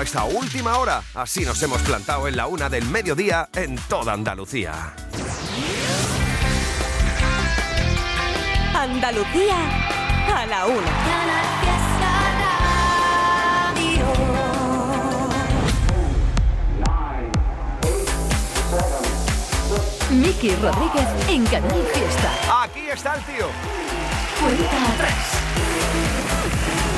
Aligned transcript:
a 0.00 0.02
esta 0.02 0.24
última 0.24 0.78
hora. 0.78 1.02
Así 1.14 1.44
nos 1.44 1.62
hemos 1.62 1.82
plantado 1.82 2.26
en 2.26 2.34
la 2.34 2.46
una 2.46 2.70
del 2.70 2.86
mediodía 2.86 3.50
en 3.54 3.76
toda 3.88 4.14
Andalucía. 4.14 4.94
Andalucía 8.74 9.56
a 10.34 10.46
la 10.46 10.66
una. 10.66 10.90
Miki 20.10 20.56
Rodríguez 20.56 21.08
en 21.28 21.44
Canal 21.46 21.82
Fiesta. 21.92 22.62
Aquí 22.64 22.88
está 22.90 23.16
el 23.16 23.22
tío. 23.24 23.46
Cuenta 24.40 24.94
atrás. 24.94 25.49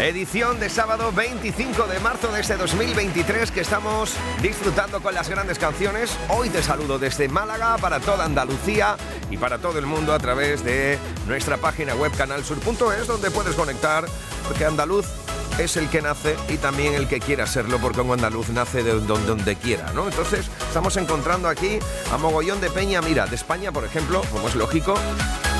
Edición 0.01 0.59
de 0.59 0.69
sábado 0.69 1.13
25 1.13 1.87
de 1.87 2.01
marzo 2.01 2.33
de 2.33 2.41
este 2.41 2.57
2023 2.57 3.53
que 3.53 3.61
estamos 3.61 4.15
disfrutando 4.41 5.01
con 5.01 5.15
las 5.15 5.29
grandes 5.29 5.59
canciones. 5.59 6.17
Hoy 6.29 6.49
te 6.49 6.63
saludo 6.63 6.99
desde 6.99 7.29
Málaga 7.29 7.77
para 7.79 8.01
toda 8.01 8.25
Andalucía 8.25 8.97
y 9.31 9.37
para 9.37 9.59
todo 9.59 9.79
el 9.79 9.87
mundo 9.87 10.13
a 10.13 10.19
través 10.19 10.65
de 10.65 10.99
nuestra 11.29 11.57
página 11.57 11.95
web 11.95 12.11
canalsur.es 12.17 13.07
donde 13.07 13.31
puedes 13.31 13.55
conectar 13.55 14.07
porque 14.49 14.65
andaluz 14.65 15.07
es 15.59 15.77
el 15.77 15.89
que 15.89 16.03
nace 16.03 16.37
y 16.49 16.57
también 16.57 16.95
el 16.95 17.07
que 17.07 17.21
quiera 17.21 17.47
serlo, 17.47 17.79
porque 17.79 18.01
un 18.01 18.13
andaluz 18.13 18.49
nace 18.49 18.83
de 18.83 18.93
donde, 18.99 19.27
donde, 19.27 19.57
quiera, 19.57 19.93
¿no? 19.93 20.09
Entonces, 20.09 20.47
estamos 20.67 20.97
encontrando 20.97 21.49
aquí 21.49 21.79
a 22.11 22.17
mogollón 22.17 22.61
de 22.61 22.71
peña, 22.71 23.03
mira, 23.03 23.27
de 23.27 23.37
España, 23.37 23.71
por 23.71 23.85
ejemplo, 23.85 24.23
como 24.33 24.49
es 24.49 24.55
lógico, 24.55 24.95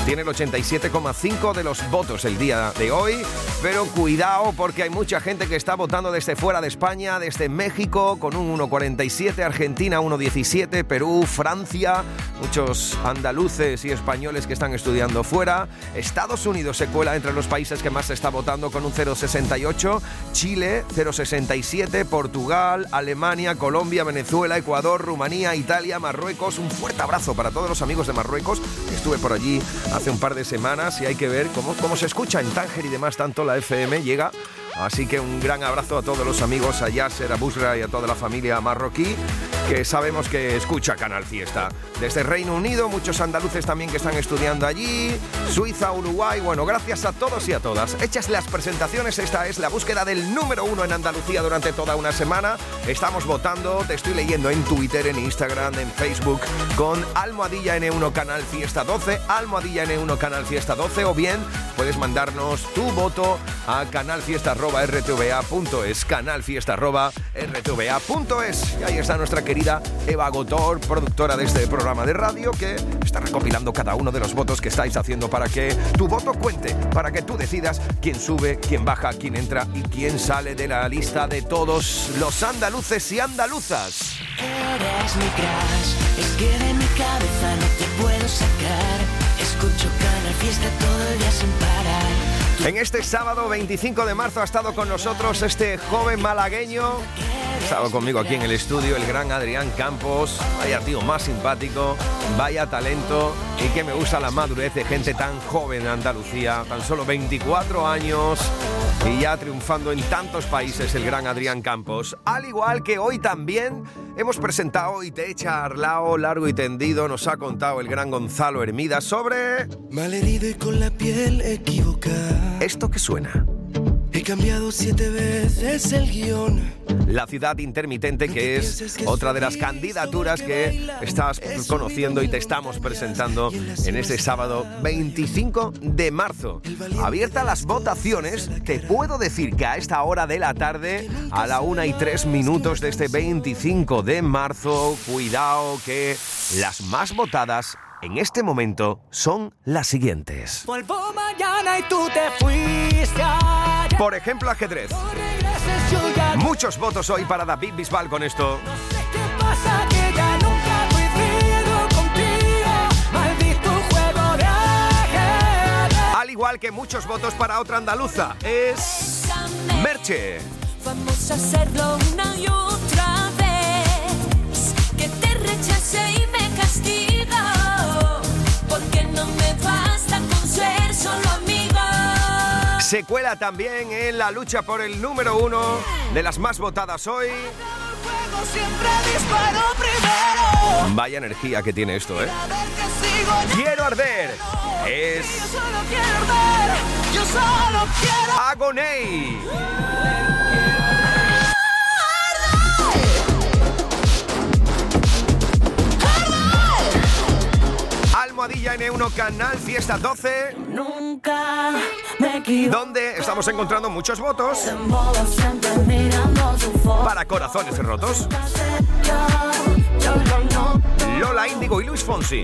tiene 0.05 0.23
el 0.23 0.27
87,5 0.27 1.53
de 1.53 1.63
los 1.63 1.89
votos 1.89 2.25
el 2.25 2.37
día 2.37 2.73
de 2.77 2.91
hoy, 2.91 3.21
pero 3.61 3.85
cuidado 3.85 4.53
porque 4.57 4.83
hay 4.83 4.89
mucha 4.89 5.21
gente 5.21 5.47
que 5.47 5.55
está 5.55 5.75
votando 5.75 6.11
desde 6.11 6.35
fuera 6.35 6.59
de 6.59 6.67
España, 6.67 7.19
desde 7.19 7.47
México 7.47 8.19
con 8.19 8.35
un 8.35 8.57
1,47, 8.57 9.41
Argentina 9.43 10.01
1,17, 10.01 10.83
Perú, 10.83 11.25
Francia, 11.25 12.03
muchos 12.41 12.97
andaluces 13.05 13.85
y 13.85 13.91
españoles 13.91 14.45
que 14.45 14.53
están 14.53 14.73
estudiando 14.73 15.23
fuera, 15.23 15.69
Estados 15.95 16.45
Unidos 16.45 16.77
se 16.77 16.87
cuela 16.87 17.15
entre 17.15 17.31
los 17.31 17.47
países 17.47 17.81
que 17.81 17.89
más 17.89 18.07
se 18.07 18.13
está 18.13 18.29
votando 18.29 18.71
con 18.71 18.85
un 18.85 18.91
0,68, 18.91 20.01
Chile 20.33 20.83
0,67, 20.95 22.05
Portugal, 22.05 22.87
Alemania, 22.91 23.55
Colombia, 23.55 24.03
Venezuela, 24.03 24.57
Ecuador, 24.57 25.01
Rumanía, 25.01 25.55
Italia, 25.55 25.99
Marruecos, 25.99 26.59
un 26.59 26.69
fuerte 26.69 27.01
abrazo 27.01 27.35
para 27.35 27.51
todos 27.51 27.69
los 27.69 27.81
amigos 27.81 28.07
de 28.07 28.13
Marruecos, 28.13 28.61
estuve 28.93 29.17
por 29.17 29.31
allí 29.31 29.61
hace 29.93 30.09
un 30.09 30.19
par 30.19 30.35
de 30.35 30.43
semanas 30.43 30.99
y 31.01 31.05
hay 31.05 31.15
que 31.15 31.27
ver 31.27 31.47
cómo, 31.47 31.73
cómo 31.75 31.95
se 31.95 32.07
escucha 32.07 32.41
en 32.41 32.49
Tánger 32.51 32.85
y 32.85 32.89
demás 32.89 33.15
tanto 33.15 33.43
la 33.45 33.57
FM 33.57 34.01
llega. 34.01 34.31
Así 34.75 35.05
que 35.05 35.19
un 35.19 35.39
gran 35.39 35.63
abrazo 35.63 35.97
a 35.97 36.01
todos 36.01 36.25
los 36.25 36.41
amigos, 36.41 36.81
a 36.81 36.89
Yasser, 36.89 37.31
a 37.31 37.35
Busra 37.35 37.77
y 37.77 37.81
a 37.81 37.87
toda 37.87 38.07
la 38.07 38.15
familia 38.15 38.59
marroquí 38.61 39.15
que 39.67 39.85
sabemos 39.85 40.27
que 40.27 40.55
escucha 40.55 40.95
Canal 40.95 41.23
Fiesta. 41.23 41.69
Desde 41.99 42.23
Reino 42.23 42.55
Unido, 42.55 42.89
muchos 42.89 43.21
andaluces 43.21 43.65
también 43.65 43.89
que 43.89 43.97
están 43.97 44.15
estudiando 44.15 44.67
allí, 44.67 45.15
Suiza, 45.49 45.91
Uruguay, 45.91 46.41
bueno, 46.41 46.65
gracias 46.65 47.05
a 47.05 47.13
todos 47.13 47.47
y 47.47 47.53
a 47.53 47.59
todas. 47.59 47.95
Hechas 48.01 48.29
las 48.29 48.45
presentaciones, 48.47 49.19
esta 49.19 49.47
es 49.47 49.59
la 49.59 49.69
búsqueda 49.69 50.05
del 50.05 50.33
número 50.33 50.65
uno 50.65 50.83
en 50.83 50.91
Andalucía 50.91 51.41
durante 51.41 51.71
toda 51.71 51.95
una 51.95 52.11
semana. 52.11 52.57
Estamos 52.87 53.25
votando, 53.25 53.83
te 53.87 53.93
estoy 53.93 54.13
leyendo 54.13 54.49
en 54.49 54.63
Twitter, 54.63 55.07
en 55.07 55.17
Instagram, 55.17 55.73
en 55.79 55.89
Facebook, 55.91 56.41
con 56.75 57.03
Almohadilla 57.15 57.77
N1 57.77 58.11
Canal 58.11 58.41
Fiesta 58.41 58.83
12, 58.83 59.21
Almohadilla 59.27 59.85
N1 59.85 60.17
Canal 60.17 60.45
Fiesta 60.45 60.75
12, 60.75 61.05
o 61.05 61.13
bien 61.13 61.39
puedes 61.75 61.97
mandarnos 61.97 62.71
tu 62.73 62.83
voto 62.91 63.37
a 63.67 63.83
canalfiesta.rtva.es, 63.85 66.05
canalfiesta.rtva.es. 66.05 68.77
Y 68.79 68.83
ahí 68.83 68.97
está 68.97 69.17
nuestra 69.17 69.43
querida 69.43 69.83
Eva 70.07 70.29
Gotor, 70.29 70.79
productora 70.79 71.35
de 71.37 71.45
este 71.45 71.67
programa 71.67 72.03
de 72.05 72.13
radio, 72.13 72.51
que 72.51 72.75
está 73.03 73.19
recopilando 73.19 73.73
cada 73.73 73.95
uno 73.95 74.11
de 74.11 74.19
los 74.19 74.33
votos 74.33 74.61
que 74.61 74.69
estáis 74.69 74.95
haciendo 74.97 75.29
para 75.29 75.47
que 75.49 75.75
tu 75.97 76.07
voto 76.07 76.33
cuente, 76.33 76.73
para 76.93 77.11
que 77.11 77.21
tú 77.21 77.37
decidas 77.37 77.79
quién 78.01 78.19
sube, 78.19 78.57
quién 78.59 78.83
baja, 78.85 79.11
quién 79.13 79.35
entra 79.35 79.67
y 79.73 79.81
quién 79.83 80.17
sale 80.19 80.55
de 80.55 80.67
la 80.67 80.89
lista 80.89 81.27
de 81.27 81.41
todos 81.41 82.11
los 82.19 82.43
andaluces 82.43 83.11
y 83.11 83.19
andaluzas. 83.19 84.19
Mi 85.15 85.29
crush, 85.29 85.95
es 86.17 86.31
que 86.37 86.57
de 86.57 86.73
mi 86.73 86.85
cabeza 86.85 87.55
no 87.55 87.67
te 87.77 87.85
puedo 88.01 88.27
sacar. 88.27 89.22
Escucho 89.43 89.89
Canal 89.99 90.33
Fiesta 90.39 90.69
todo 90.79 91.07
el 91.11 91.19
día 91.19 91.31
sin 91.31 91.49
parar. 91.59 92.32
En 92.61 92.77
este 92.77 93.03
sábado 93.03 93.49
25 93.49 94.05
de 94.05 94.15
marzo 94.15 94.39
ha 94.39 94.45
estado 94.45 94.73
con 94.73 94.87
nosotros 94.87 95.41
este 95.41 95.77
joven 95.77 96.21
malagueño. 96.21 96.83
Ha 96.85 97.57
estado 97.63 97.91
conmigo 97.91 98.19
aquí 98.19 98.35
en 98.35 98.41
el 98.43 98.51
estudio 98.51 98.95
el 98.95 99.05
gran 99.05 99.31
Adrián 99.31 99.69
Campos. 99.77 100.39
Vaya 100.59 100.79
tío 100.79 101.01
más 101.01 101.23
simpático, 101.23 101.97
vaya 102.37 102.69
talento 102.69 103.35
y 103.59 103.67
que 103.73 103.83
me 103.83 103.91
gusta 103.93 104.19
la 104.19 104.31
madurez 104.31 104.73
de 104.75 104.85
gente 104.85 105.13
tan 105.13 105.39
joven 105.41 105.81
en 105.81 105.87
Andalucía. 105.87 106.63
Tan 106.69 106.81
solo 106.81 107.05
24 107.05 107.85
años 107.85 108.39
y 109.05 109.21
ya 109.21 109.35
triunfando 109.37 109.91
en 109.91 110.01
tantos 110.03 110.45
países 110.45 110.93
el 110.95 111.05
gran 111.05 111.27
Adrián 111.27 111.61
Campos. 111.61 112.17
Al 112.25 112.45
igual 112.45 112.83
que 112.83 112.97
hoy 112.97 113.19
también 113.19 113.83
hemos 114.17 114.37
presentado 114.37 115.03
y 115.03 115.11
te 115.11 115.29
he 115.29 115.35
charlado 115.35 116.17
largo 116.17 116.47
y 116.47 116.53
tendido, 116.53 117.07
nos 117.07 117.27
ha 117.27 117.37
contado 117.37 117.81
el 117.81 117.87
gran 117.87 118.11
Gonzalo 118.11 118.63
Hermida 118.63 119.01
sobre... 119.01 119.67
Malherido 119.91 120.57
con 120.57 120.79
la 120.79 120.89
piel 120.89 121.41
equivocada. 121.41 122.52
Esto 122.59 122.89
que 122.89 122.99
suena. 122.99 123.45
He 124.11 124.21
cambiado 124.21 124.71
siete 124.71 125.09
veces 125.09 125.91
el 125.91 126.09
guion. 126.09 126.61
La 127.07 127.25
ciudad 127.25 127.57
intermitente, 127.57 128.29
que 128.29 128.57
es 128.57 128.97
otra 129.05 129.33
de 129.33 129.41
las 129.41 129.57
candidaturas 129.57 130.41
que 130.41 130.87
estás 131.01 131.41
conociendo 131.67 132.21
y 132.21 132.27
te 132.27 132.37
estamos 132.37 132.77
presentando 132.79 133.51
en 133.51 133.95
este 133.95 134.19
sábado 134.19 134.67
25 134.83 135.73
de 135.81 136.11
marzo. 136.11 136.61
Abiertas 137.01 137.43
las 137.43 137.65
votaciones, 137.65 138.49
te 138.63 138.79
puedo 138.79 139.17
decir 139.17 139.55
que 139.55 139.65
a 139.65 139.77
esta 139.77 140.03
hora 140.03 140.27
de 140.27 140.37
la 140.37 140.53
tarde, 140.53 141.09
a 141.31 141.47
la 141.47 141.61
una 141.61 141.87
y 141.87 141.93
tres 141.93 142.27
minutos 142.27 142.81
de 142.81 142.89
este 142.89 143.07
25 143.07 144.03
de 144.03 144.21
marzo, 144.21 144.95
cuidado 145.07 145.79
que 145.85 146.15
las 146.59 146.81
más 146.81 147.15
votadas 147.15 147.77
en 148.03 148.17
este 148.17 148.43
momento 148.43 148.99
son 149.11 149.53
las 149.63 149.87
siguientes. 149.87 150.63
Vuelvo 150.65 151.13
mañana 151.13 151.79
y 151.79 151.83
tú 151.83 152.09
te 152.13 152.29
fuiste 152.43 153.21
ayer. 153.21 153.97
Por 153.97 154.13
ejemplo, 154.13 154.49
ajedrez. 154.49 154.91
No 154.91 155.01
regreses, 155.13 155.91
yo 155.91 156.15
ya 156.15 156.35
no 156.35 156.43
Muchos 156.43 156.77
votos 156.77 157.09
hoy 157.09 157.23
para 157.23 157.45
David 157.45 157.73
Bisbal 157.75 158.09
con 158.09 158.23
esto. 158.23 158.59
sé 158.89 158.97
qué 159.11 159.19
pasa, 159.39 159.87
que 159.89 160.13
ya 160.15 160.33
nunca 160.33 160.89
he 160.89 160.95
vivido 160.99 161.79
contigo. 161.95 162.71
Maldito 163.13 163.71
juego 163.89 164.37
de 164.37 164.43
ajedrez. 164.43 166.15
Al 166.15 166.29
igual 166.29 166.59
que 166.59 166.71
muchos 166.71 167.07
votos 167.07 167.33
para 167.35 167.61
otra 167.61 167.77
andaluza. 167.77 168.35
Es 168.43 169.29
Merche. 169.81 170.39
Vamos 170.83 171.31
a 171.31 171.35
hacerlo 171.35 171.97
una 172.11 172.35
y 172.35 172.47
Se 182.93 183.03
cuela 183.05 183.35
también 183.35 183.91
en 183.91 184.19
la 184.19 184.29
lucha 184.29 184.61
por 184.61 184.79
el 184.79 185.01
número 185.01 185.39
uno 185.39 185.79
de 186.13 186.21
las 186.21 186.37
más 186.37 186.59
votadas 186.59 187.07
hoy. 187.07 187.27
Vaya 190.89 191.17
energía 191.17 191.63
que 191.63 191.73
tiene 191.73 191.95
esto, 191.95 192.23
¿eh? 192.23 192.27
Quiero 193.55 193.83
arder. 193.83 194.37
Es. 194.87 195.25
Agoney. 198.51 199.39
Almohadilla 208.43 208.75
N1 208.75 209.13
Canal 209.13 209.57
Fiesta 209.57 209.97
12, 209.97 210.57
Nunca 210.67 211.71
me 212.19 212.37
equivoco. 212.39 212.77
donde 212.77 213.17
estamos 213.17 213.47
encontrando 213.47 213.89
muchos 213.89 214.19
votos 214.19 214.69
para 217.05 217.23
corazones 217.23 217.77
rotos. 217.77 218.27
Lola 221.19 221.47
Índigo 221.47 221.79
y 221.79 221.85
Luis 221.85 222.03
Fonsi. 222.03 222.43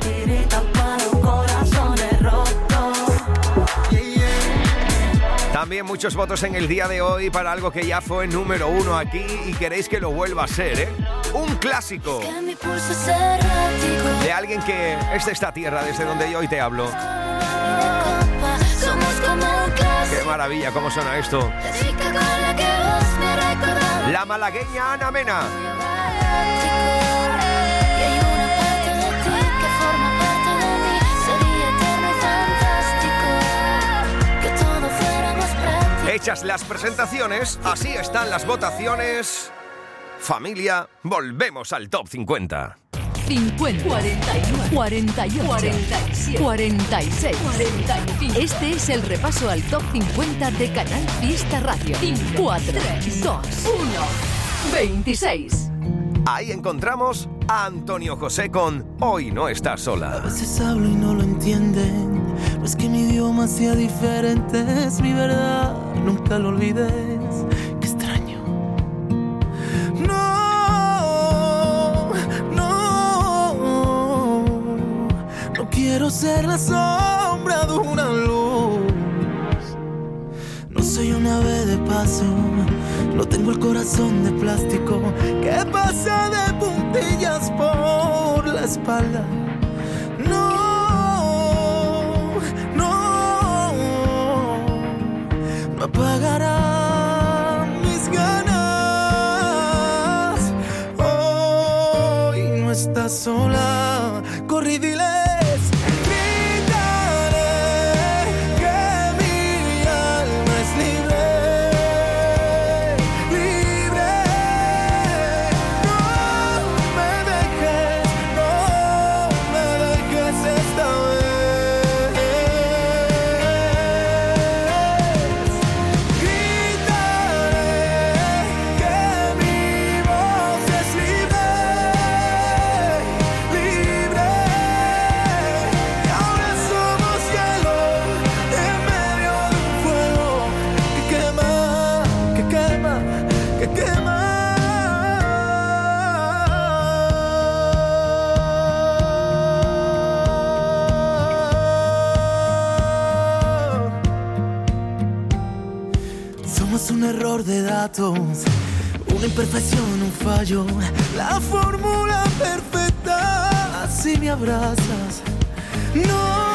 También 5.60 5.86
muchos 5.86 6.16
votos 6.16 6.42
en 6.44 6.56
el 6.56 6.70
día 6.70 6.88
de 6.88 7.02
hoy 7.02 7.30
para 7.30 7.52
algo 7.52 7.70
que 7.70 7.86
ya 7.86 8.00
fue 8.00 8.26
número 8.28 8.70
uno 8.70 8.98
aquí 8.98 9.26
y 9.46 9.54
queréis 9.54 9.90
que 9.90 10.00
lo 10.00 10.10
vuelva 10.10 10.46
a 10.46 10.48
ser, 10.48 10.80
¿eh? 10.80 10.90
Un 11.34 11.54
clásico 11.58 12.22
de 14.24 14.32
alguien 14.32 14.62
que 14.62 14.98
es 15.14 15.26
de 15.26 15.34
esta 15.34 15.52
tierra 15.52 15.84
desde 15.84 16.06
donde 16.06 16.32
yo 16.32 16.40
hoy 16.40 16.48
te 16.48 16.62
hablo. 16.62 16.90
Qué 20.10 20.26
maravilla, 20.26 20.72
cómo 20.72 20.90
suena 20.90 21.18
esto. 21.18 21.52
La 24.14 24.24
malagueña 24.26 24.94
Ana 24.94 25.12
Mena. 25.12 25.42
Hechas 36.10 36.44
las 36.44 36.64
presentaciones, 36.64 37.60
así 37.64 37.90
están 37.90 38.32
las 38.32 38.48
votaciones. 38.48 39.52
Familia, 40.18 40.90
volvemos 41.04 41.72
al 41.72 41.88
top 41.88 42.08
50. 42.08 42.78
50, 43.28 43.84
49, 43.84 44.70
48, 44.74 45.44
47, 45.46 46.40
46, 46.42 47.38
45. 47.38 48.40
Este 48.40 48.72
es 48.72 48.90
el 48.90 49.04
repaso 49.04 49.52
al 49.52 49.62
top 49.70 49.84
50 49.92 50.50
de 50.50 50.74
Canal 50.74 51.08
Fiesta 51.22 51.60
Radio. 51.60 51.96
5, 52.00 52.20
4, 52.38 52.74
3, 52.74 53.24
2, 53.24 53.38
1, 53.66 54.74
26. 54.74 55.70
Ahí 56.26 56.52
encontramos 56.52 57.30
a 57.48 57.66
Antonio 57.66 58.18
José 58.18 58.50
con 58.50 58.96
Hoy 59.00 59.32
no 59.32 59.48
estás 59.48 59.82
sola. 59.82 60.14
A 60.14 60.20
veces 60.22 60.60
hablo 60.60 60.88
y 60.88 60.96
no 60.96 61.14
lo 61.14 61.22
entienden. 61.22 62.36
No 62.58 62.66
es 62.66 62.76
que 62.76 62.90
mi 62.90 63.02
idioma 63.02 63.48
sea 63.48 63.76
diferente, 63.76 64.66
es 64.86 65.00
mi 65.02 65.14
verdad 65.14 65.76
nunca 66.10 66.40
lo 66.40 66.50
olvides. 66.50 67.46
Qué 67.80 67.88
extraño. 67.88 68.40
No, 70.08 71.30
no, 72.56 73.56
no 75.56 75.70
quiero 75.70 76.10
ser 76.10 76.46
la 76.46 76.58
sombra 76.58 77.66
de 77.68 77.78
una 77.78 78.10
luz. 78.10 78.80
No 80.72 80.82
soy 80.82 81.12
un 81.12 81.28
ave 81.28 81.66
de 81.66 81.78
paso, 81.90 82.26
no 83.16 83.24
tengo 83.26 83.52
el 83.52 83.60
corazón 83.60 84.24
de 84.24 84.32
plástico 84.32 85.00
que 85.42 85.64
pasa 85.72 86.30
de 86.30 86.54
puntillas 86.54 87.52
por 87.52 88.48
la 88.48 88.64
espalda 88.64 89.49
apagará. 96.00 96.69
perfección 159.40 160.02
un 160.04 160.12
fallo, 160.12 160.66
la 161.16 161.40
fórmula 161.40 162.26
perfecta, 162.38 163.84
así 163.84 164.18
me 164.18 164.30
abrazas. 164.30 165.22
No. 165.94 166.49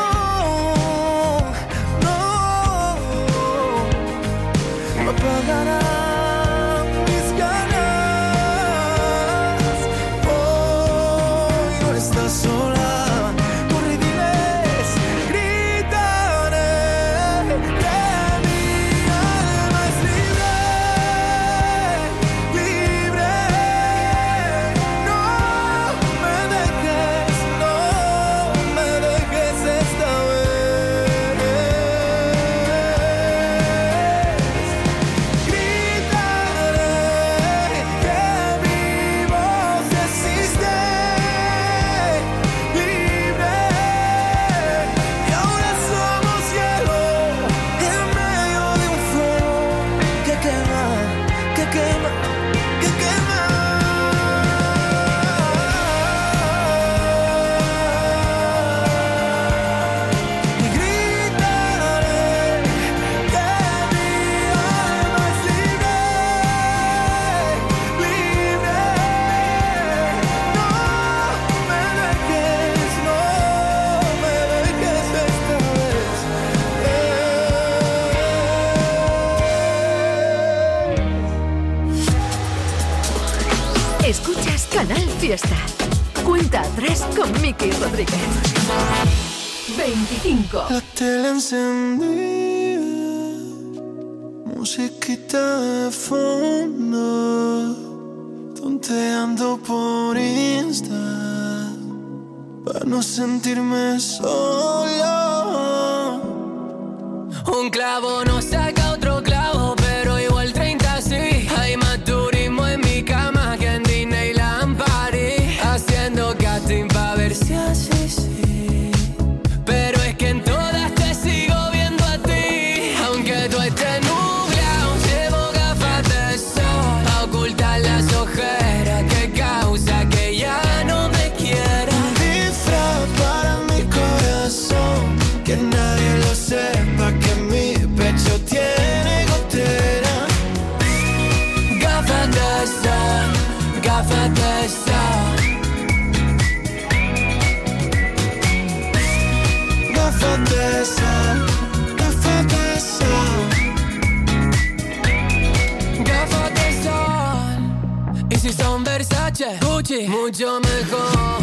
Mucho 160.03 160.60
mejor. 160.60 161.41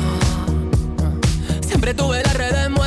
Siempre 1.65 1.93
tuve 1.93 2.21
las 2.21 2.33
redes 2.33 2.69
muertas 2.69 2.80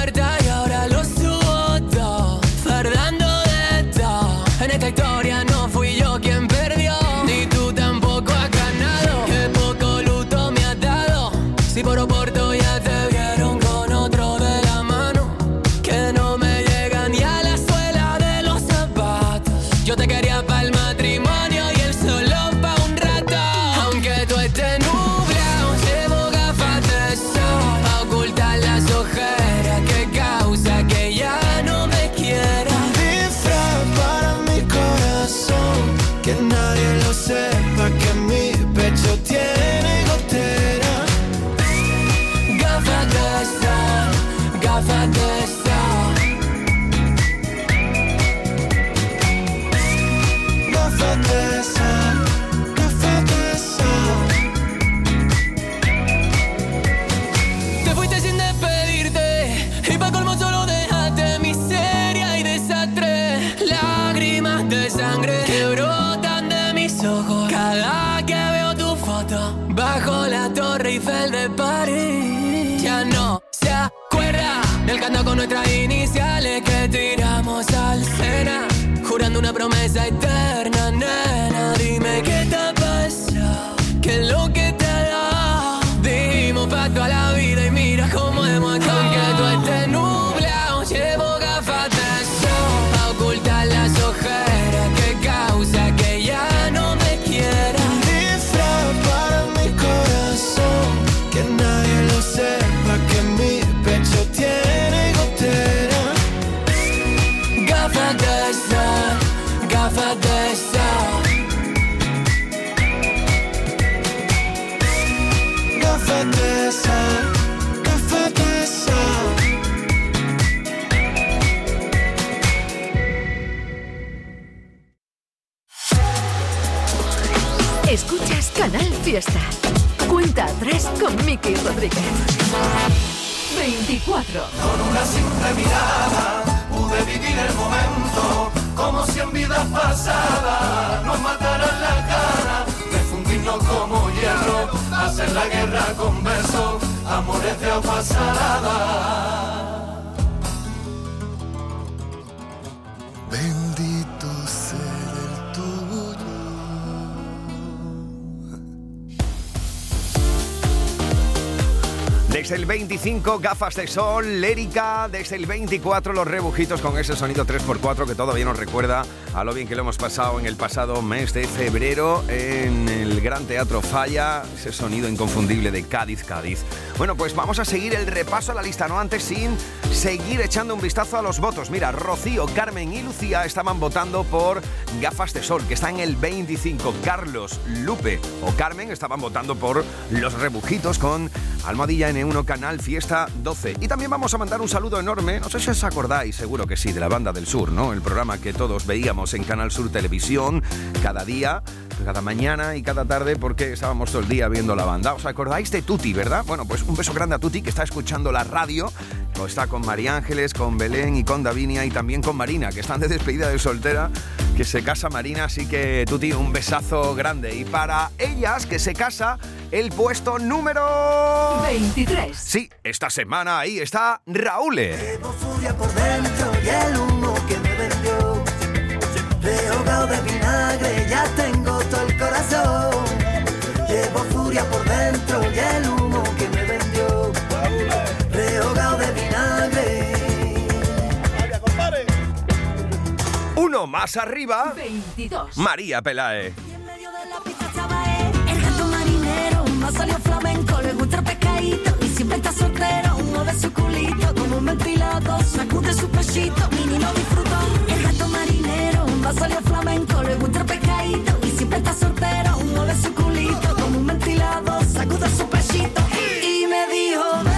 De 70.94 71.50
París. 71.50 72.80
Ya 72.80 73.04
no 73.04 73.42
se 73.50 73.68
acuerda 73.68 74.62
del 74.86 75.00
canto 75.00 75.24
con 75.24 75.38
nuestras 75.38 75.68
iniciales 75.68 76.62
que 76.62 76.88
tiramos 76.88 77.66
al 77.74 78.04
Sena, 78.04 78.68
jurando 79.02 79.40
una 79.40 79.52
promesa 79.52 80.06
eterna, 80.06 80.73
Fiesta. 129.14 129.40
Cuenta 130.08 130.44
atrás 130.44 130.90
con 131.00 131.14
Miki 131.24 131.54
Rodríguez. 131.54 132.02
24. 133.56 134.42
Con 134.60 134.80
una 134.88 135.04
simple 135.04 135.54
mirada 135.54 136.42
pude 136.68 137.00
vivir 137.04 137.38
el 137.38 137.54
momento 137.54 138.50
como 138.74 139.06
si 139.06 139.20
en 139.20 139.32
vidas 139.32 139.64
pasadas 139.66 141.04
nos 141.06 141.20
mataran 141.20 141.80
la 141.80 142.06
cara, 142.08 142.66
de 142.90 142.98
fundirnos 143.08 143.62
como 143.62 144.10
hierro, 144.14 144.68
hacer 144.90 145.30
la 145.30 145.46
guerra 145.46 145.94
con 145.96 146.24
besos, 146.24 146.82
amores 147.06 147.60
de 147.60 147.70
agua 147.70 148.02
salada. 148.02 149.44
Bendito 153.30 153.63
Desde 162.44 162.56
el 162.56 162.66
25, 162.66 163.38
gafas 163.38 163.74
de 163.74 163.86
sol, 163.86 164.42
lérica. 164.42 165.08
Desde 165.10 165.36
el 165.36 165.46
24, 165.46 166.12
los 166.12 166.26
rebujitos 166.26 166.82
con 166.82 166.98
ese 166.98 167.16
sonido 167.16 167.46
3x4 167.46 168.06
que 168.06 168.14
todavía 168.14 168.44
nos 168.44 168.58
recuerda 168.58 169.06
a 169.32 169.44
lo 169.44 169.54
bien 169.54 169.66
que 169.66 169.74
lo 169.74 169.80
hemos 169.80 169.96
pasado 169.96 170.38
en 170.38 170.44
el 170.44 170.54
pasado 170.54 171.00
mes 171.00 171.32
de 171.32 171.48
febrero 171.48 172.22
en 172.28 172.86
el 172.90 173.22
Gran 173.22 173.46
Teatro 173.46 173.80
Falla. 173.80 174.42
Ese 174.56 174.72
sonido 174.72 175.08
inconfundible 175.08 175.70
de 175.70 175.84
Cádiz, 175.84 176.22
Cádiz. 176.22 176.62
Bueno, 176.98 177.16
pues 177.16 177.34
vamos 177.34 177.60
a 177.60 177.64
seguir 177.64 177.94
el 177.94 178.06
repaso 178.06 178.52
a 178.52 178.54
la 178.54 178.62
lista, 178.62 178.88
no 178.88 179.00
antes 179.00 179.22
sin 179.22 179.56
seguir 179.90 180.42
echando 180.42 180.74
un 180.74 180.82
vistazo 180.82 181.16
a 181.16 181.22
los 181.22 181.40
votos. 181.40 181.70
Mira, 181.70 181.92
Rocío, 181.92 182.44
Carmen 182.54 182.92
y 182.92 183.02
Lucía 183.02 183.46
estaban 183.46 183.80
votando 183.80 184.22
por 184.22 184.60
gafas 185.00 185.32
de 185.32 185.42
sol, 185.42 185.62
que 185.66 185.72
está 185.72 185.88
en 185.88 186.00
el 186.00 186.14
25. 186.14 186.92
Carlos, 187.02 187.58
Lupe 187.66 188.20
o 188.42 188.52
Carmen 188.52 188.90
estaban 188.90 189.20
votando 189.20 189.56
por 189.56 189.82
los 190.10 190.34
rebujitos 190.34 190.98
con 190.98 191.30
Almohadilla 191.64 192.10
N1 192.34 192.44
Canal 192.44 192.80
Fiesta 192.80 193.28
12. 193.42 193.76
Y 193.80 193.86
también 193.86 194.10
vamos 194.10 194.34
a 194.34 194.38
mandar 194.38 194.60
un 194.60 194.68
saludo 194.68 194.98
enorme, 194.98 195.38
no 195.38 195.48
sé 195.48 195.60
si 195.60 195.70
os 195.70 195.84
acordáis, 195.84 196.34
seguro 196.34 196.66
que 196.66 196.76
sí, 196.76 196.92
de 196.92 196.98
la 196.98 197.08
Banda 197.08 197.32
del 197.32 197.46
Sur, 197.46 197.70
¿no? 197.70 197.92
El 197.92 198.02
programa 198.02 198.38
que 198.38 198.52
todos 198.52 198.86
veíamos 198.86 199.34
en 199.34 199.44
Canal 199.44 199.70
Sur 199.70 199.90
Televisión 199.90 200.62
cada 201.00 201.24
día, 201.24 201.62
cada 202.04 202.20
mañana 202.22 202.74
y 202.74 202.82
cada 202.82 203.04
tarde 203.04 203.36
porque 203.36 203.72
estábamos 203.72 204.10
todo 204.10 204.22
el 204.22 204.28
día 204.28 204.48
viendo 204.48 204.74
la 204.74 204.84
banda. 204.84 205.14
¿Os 205.14 205.24
acordáis 205.26 205.70
de 205.70 205.82
Tuti, 205.82 206.12
verdad? 206.12 206.44
Bueno, 206.44 206.64
pues 206.66 206.82
un 206.82 206.96
beso 206.96 207.12
grande 207.12 207.36
a 207.36 207.38
Tuti 207.38 207.62
que 207.62 207.70
está 207.70 207.84
escuchando 207.84 208.32
la 208.32 208.42
radio, 208.42 208.92
o 209.40 209.46
está 209.46 209.68
con 209.68 209.86
María 209.86 210.16
Ángeles, 210.16 210.54
con 210.54 210.76
Belén 210.76 211.16
y 211.16 211.22
con 211.22 211.44
Davinia 211.44 211.84
y 211.84 211.90
también 211.90 212.20
con 212.20 212.36
Marina, 212.36 212.70
que 212.70 212.80
están 212.80 213.00
de 213.00 213.06
despedida 213.06 213.48
de 213.48 213.60
soltera, 213.60 214.10
que 214.54 214.64
se 214.64 214.84
casa 214.84 215.08
Marina, 215.08 215.44
así 215.44 215.66
que 215.66 216.04
Tuti, 216.08 216.32
un 216.32 216.52
besazo 216.52 217.14
grande. 217.14 217.54
Y 217.54 217.64
para 217.64 218.10
ellas, 218.18 218.66
que 218.66 218.78
se 218.78 218.94
casa, 218.94 219.38
el 219.70 219.90
puesto 219.90 220.38
número... 220.38 221.60
23. 221.62 222.36
Sí, 222.36 222.70
esta 222.84 223.10
semana 223.10 223.58
ahí 223.58 223.78
está 223.80 224.20
Raúl. 224.26 224.76
Llevo 224.76 225.32
furia 225.32 225.76
por 225.76 225.92
dentro 225.92 226.52
y 226.62 226.68
el 226.68 226.96
humo 226.96 227.34
que 227.48 227.58
me 227.58 227.74
vendió. 227.74 228.44
Rehogado 229.42 230.06
de 230.06 230.20
vinagre, 230.20 231.06
ya 231.08 231.24
tengo 231.36 231.78
todo 231.84 232.06
el 232.06 232.18
corazón. 232.18 233.04
Llevo 233.88 234.18
furia 234.30 234.64
por 234.70 234.84
dentro 234.84 235.42
y 235.52 235.58
el 235.58 235.88
humo 235.88 236.03
más 243.94 244.16
arriba, 244.16 244.72
22. 244.74 245.56
María 245.56 246.02
Pelae. 246.02 246.52
Y 246.68 246.74
en 246.74 246.84
medio 246.84 247.12
de 247.12 247.30
la 247.30 247.38
pista 247.44 247.64
estaba 247.66 248.04
él, 248.18 248.32
el 248.48 248.60
gato 248.60 248.86
marinero, 248.88 249.64
más 249.78 249.94
salió 249.94 250.18
flamenco, 250.18 250.82
le 250.82 250.92
gusta 250.94 251.18
el 251.18 251.24
pescadito. 251.24 251.96
Y 252.04 252.08
siempre 252.08 252.38
está 252.38 252.52
soltero, 252.52 253.16
mueve 253.30 253.52
su 253.56 253.72
culito. 253.72 254.34
Como 254.34 254.56
un 254.58 254.64
ventilador, 254.64 255.44
sacude 255.44 255.94
su 255.94 256.08
pechito, 256.08 256.68
mini 256.72 256.98
lo 256.98 257.12
disfrutó. 257.12 257.58
El 257.86 258.02
gato 258.02 258.28
marinero, 258.30 259.06
más 259.22 259.36
salió 259.36 259.60
flamenco, 259.60 260.22
le 260.24 260.34
gusta 260.34 260.58
el 260.58 260.66
pescadito. 260.66 261.38
Y 261.46 261.50
siempre 261.52 261.78
está 261.78 261.94
soltero, 261.94 262.58
mueve 262.74 262.94
su 263.00 263.14
culito. 263.14 263.76
Como 263.76 263.98
un 264.00 264.06
ventilador, 264.08 264.84
sacude 264.86 265.28
su 265.36 265.48
pechito. 265.48 266.02
Y 266.42 266.66
me 266.66 266.88
dijo 266.88 267.53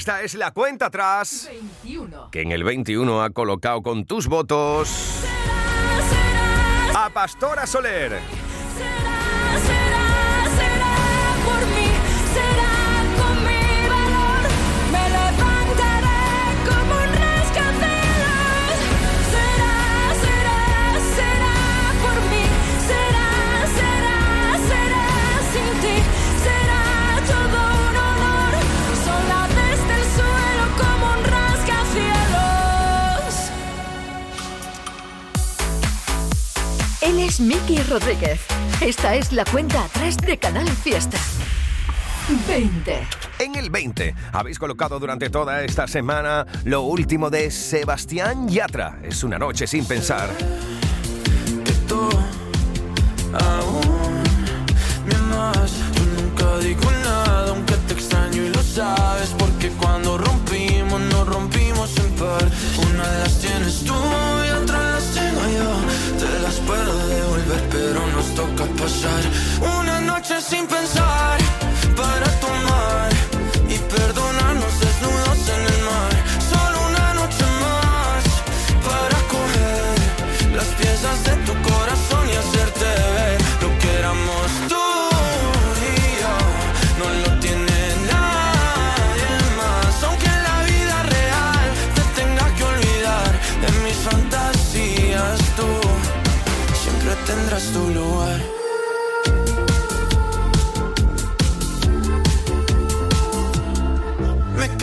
Esta 0.00 0.22
es 0.22 0.34
la 0.34 0.50
cuenta 0.52 0.86
atrás 0.86 1.50
21. 1.82 2.30
que 2.30 2.40
en 2.40 2.52
el 2.52 2.64
21 2.64 3.22
ha 3.22 3.28
colocado 3.28 3.82
con 3.82 4.06
tus 4.06 4.28
votos 4.28 5.26
a 6.96 7.10
Pastora 7.10 7.66
Soler. 7.66 8.18
Rodríguez. 37.90 38.40
Esta 38.80 39.16
es 39.16 39.32
la 39.32 39.44
cuenta 39.44 39.84
atrás 39.84 40.16
de 40.16 40.38
Canal 40.38 40.68
Fiesta. 40.68 41.18
20. 42.46 43.00
En 43.40 43.56
el 43.56 43.68
20 43.68 44.14
habéis 44.32 44.60
colocado 44.60 45.00
durante 45.00 45.28
toda 45.28 45.64
esta 45.64 45.88
semana 45.88 46.46
lo 46.64 46.82
último 46.82 47.30
de 47.30 47.50
Sebastián 47.50 48.48
Yatra. 48.48 49.00
Es 49.02 49.24
una 49.24 49.40
noche 49.40 49.66
sin 49.66 49.84
pensar. 49.86 50.30
Que 51.64 51.72
tú 51.88 52.08
aún 53.32 54.22
me 55.06 55.14
amas. 55.16 55.72
Yo 55.96 56.22
nunca 56.22 56.58
digo 56.58 56.88
nada, 57.02 57.50
aunque 57.50 57.74
te 57.88 57.94
extraño 57.94 58.44
y 58.44 58.50
lo 58.50 58.62
sabes. 58.62 59.30
Porque 59.36 59.70
cuando 59.70 60.16
rompimos, 60.16 61.00
nos 61.00 61.26
rompimos 61.26 61.96
en 61.98 62.12
par. 62.14 62.48
Una 62.88 63.08
de 63.08 63.18
las 63.18 63.40
tienes 63.40 63.84
tú 63.84 63.94
y 63.94 64.50
otra 64.50 64.59
te 66.18 66.38
las 66.40 66.54
puedo 66.60 67.08
devolver, 67.08 67.62
pero 67.70 68.06
nos 68.14 68.34
toca 68.34 68.64
pasar 68.80 69.22
una 69.60 70.00
noche 70.00 70.40
sin 70.40 70.66
pensar 70.66 71.38
para 71.96 72.26
tomar. 72.40 73.09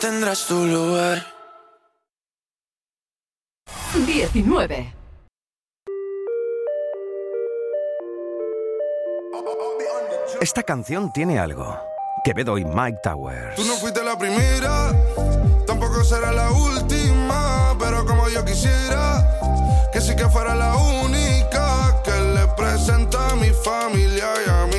tendrás 0.00 0.46
tu 0.46 0.66
lugar. 0.66 1.26
19. 3.94 4.94
Esta 10.40 10.62
canción 10.62 11.12
tiene 11.12 11.38
algo. 11.38 11.78
Quevedo 12.24 12.56
y 12.58 12.64
Mike 12.64 12.98
Towers. 13.02 13.56
Tú 13.56 13.64
no 13.64 13.74
fuiste 13.74 14.02
la 14.02 14.16
primera, 14.18 14.92
tampoco 15.66 16.02
será 16.02 16.32
la 16.32 16.50
última, 16.50 17.76
pero 17.78 18.06
como 18.06 18.28
yo 18.28 18.44
quisiera, 18.44 19.38
que 19.92 20.00
sí 20.00 20.16
que 20.16 20.28
fuera 20.28 20.54
la 20.54 20.74
única 20.76 22.00
que 22.02 22.12
le 22.12 22.46
presenta 22.56 23.30
a 23.30 23.36
mi 23.36 23.50
familia 23.50 24.28
y 24.46 24.50
a 24.50 24.69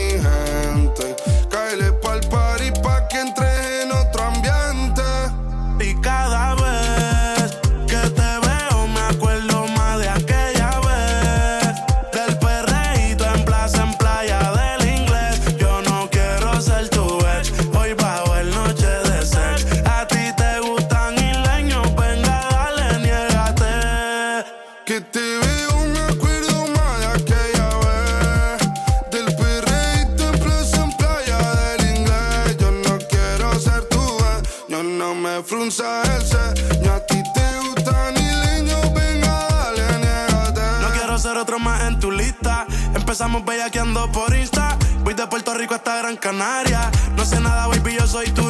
Rico 45.61 45.75
hasta 45.75 45.95
Gran 45.97 46.17
Canaria. 46.17 46.89
No 47.15 47.23
sé 47.23 47.39
nada, 47.39 47.67
baby, 47.67 47.95
yo 47.99 48.07
soy 48.07 48.31
tu 48.31 48.49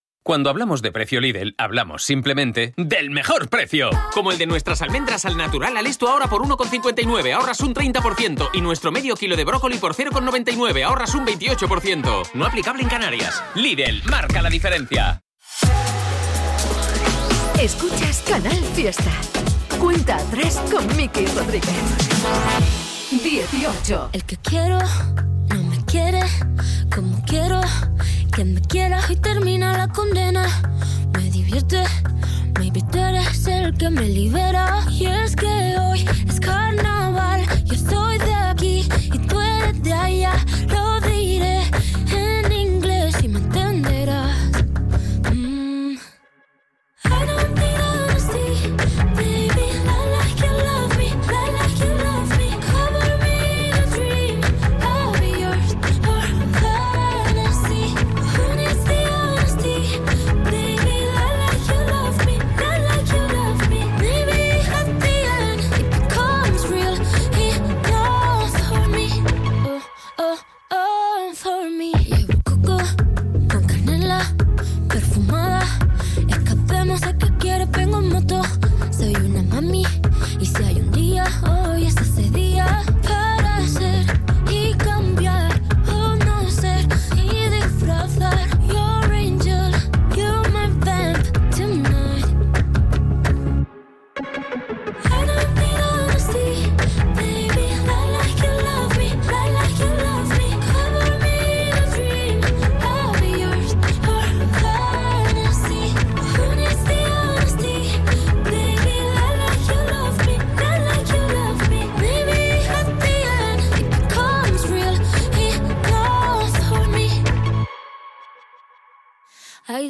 Cuando 0.23 0.51
hablamos 0.51 0.83
de 0.83 0.91
precio 0.91 1.19
Lidl, 1.19 1.55
hablamos 1.57 2.03
simplemente 2.03 2.75
del 2.77 3.09
mejor 3.09 3.49
precio. 3.49 3.89
Como 4.13 4.31
el 4.31 4.37
de 4.37 4.45
nuestras 4.45 4.83
almendras 4.83 5.25
al 5.25 5.35
natural 5.35 5.75
al 5.75 5.87
esto 5.87 6.07
ahora 6.07 6.27
por 6.27 6.43
1,59, 6.43 7.33
ahorras 7.33 7.61
un 7.61 7.73
30%. 7.73 8.49
Y 8.53 8.61
nuestro 8.61 8.91
medio 8.91 9.15
kilo 9.15 9.35
de 9.35 9.45
brócoli 9.45 9.77
por 9.77 9.95
0,99, 9.95 10.83
ahorras 10.83 11.15
un 11.15 11.25
28%. 11.25 12.33
No 12.35 12.45
aplicable 12.45 12.83
en 12.83 12.89
Canarias. 12.89 13.43
Lidl, 13.55 14.03
marca 14.05 14.43
la 14.43 14.49
diferencia. 14.51 15.23
Escuchas 17.59 18.23
Canal 18.27 18.63
Fiesta. 18.75 19.11
Cuenta 19.79 20.17
atrás 20.17 20.61
con 20.71 20.85
Mickey 20.95 21.25
Rodríguez. 21.25 22.11
18. 23.23 24.09
El 24.13 24.23
que 24.25 24.37
quiero 24.37 24.77
no 25.49 25.63
me 25.63 25.83
quiere 25.85 26.21
como 26.93 27.21
quiero 27.25 27.61
que 28.35 28.43
me 28.43 28.59
quieras 28.61 29.09
y 29.09 29.15
termina 29.15 29.77
la 29.77 29.87
condena. 29.87 30.45
Me 31.13 31.31
divierte, 31.31 31.83
maybe 32.59 32.81
tú 32.91 32.97
eres 32.97 33.47
el 33.47 33.73
que 33.77 33.89
me 33.89 34.07
libera. 34.07 34.83
Y 34.89 35.05
es 35.05 35.35
que 35.35 35.77
hoy 35.79 36.05
es 36.27 36.39
carnaval, 36.39 37.45
yo 37.65 37.75
soy 37.75 38.17
de 38.17 38.33
aquí 38.33 38.89
y 39.05 39.17
tú 39.19 39.39
eres 39.39 39.81
de 39.83 39.93
allá, 39.93 40.33
lo 40.67 40.99
diré. 41.01 41.50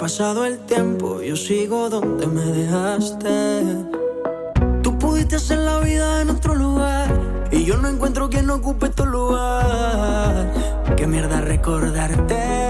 Pasado 0.00 0.46
el 0.46 0.58
tiempo, 0.60 1.20
yo 1.20 1.36
sigo 1.36 1.90
donde 1.90 2.26
me 2.26 2.40
dejaste. 2.40 3.84
Tú 4.82 4.98
pudiste 4.98 5.36
hacer 5.36 5.58
la 5.58 5.78
vida 5.80 6.22
en 6.22 6.30
otro 6.30 6.54
lugar 6.54 7.06
y 7.52 7.66
yo 7.66 7.76
no 7.76 7.86
encuentro 7.86 8.30
quien 8.30 8.48
ocupe 8.48 8.88
tu 8.88 9.04
lugar. 9.04 10.54
Qué 10.96 11.06
mierda 11.06 11.42
recordarte. 11.42 12.69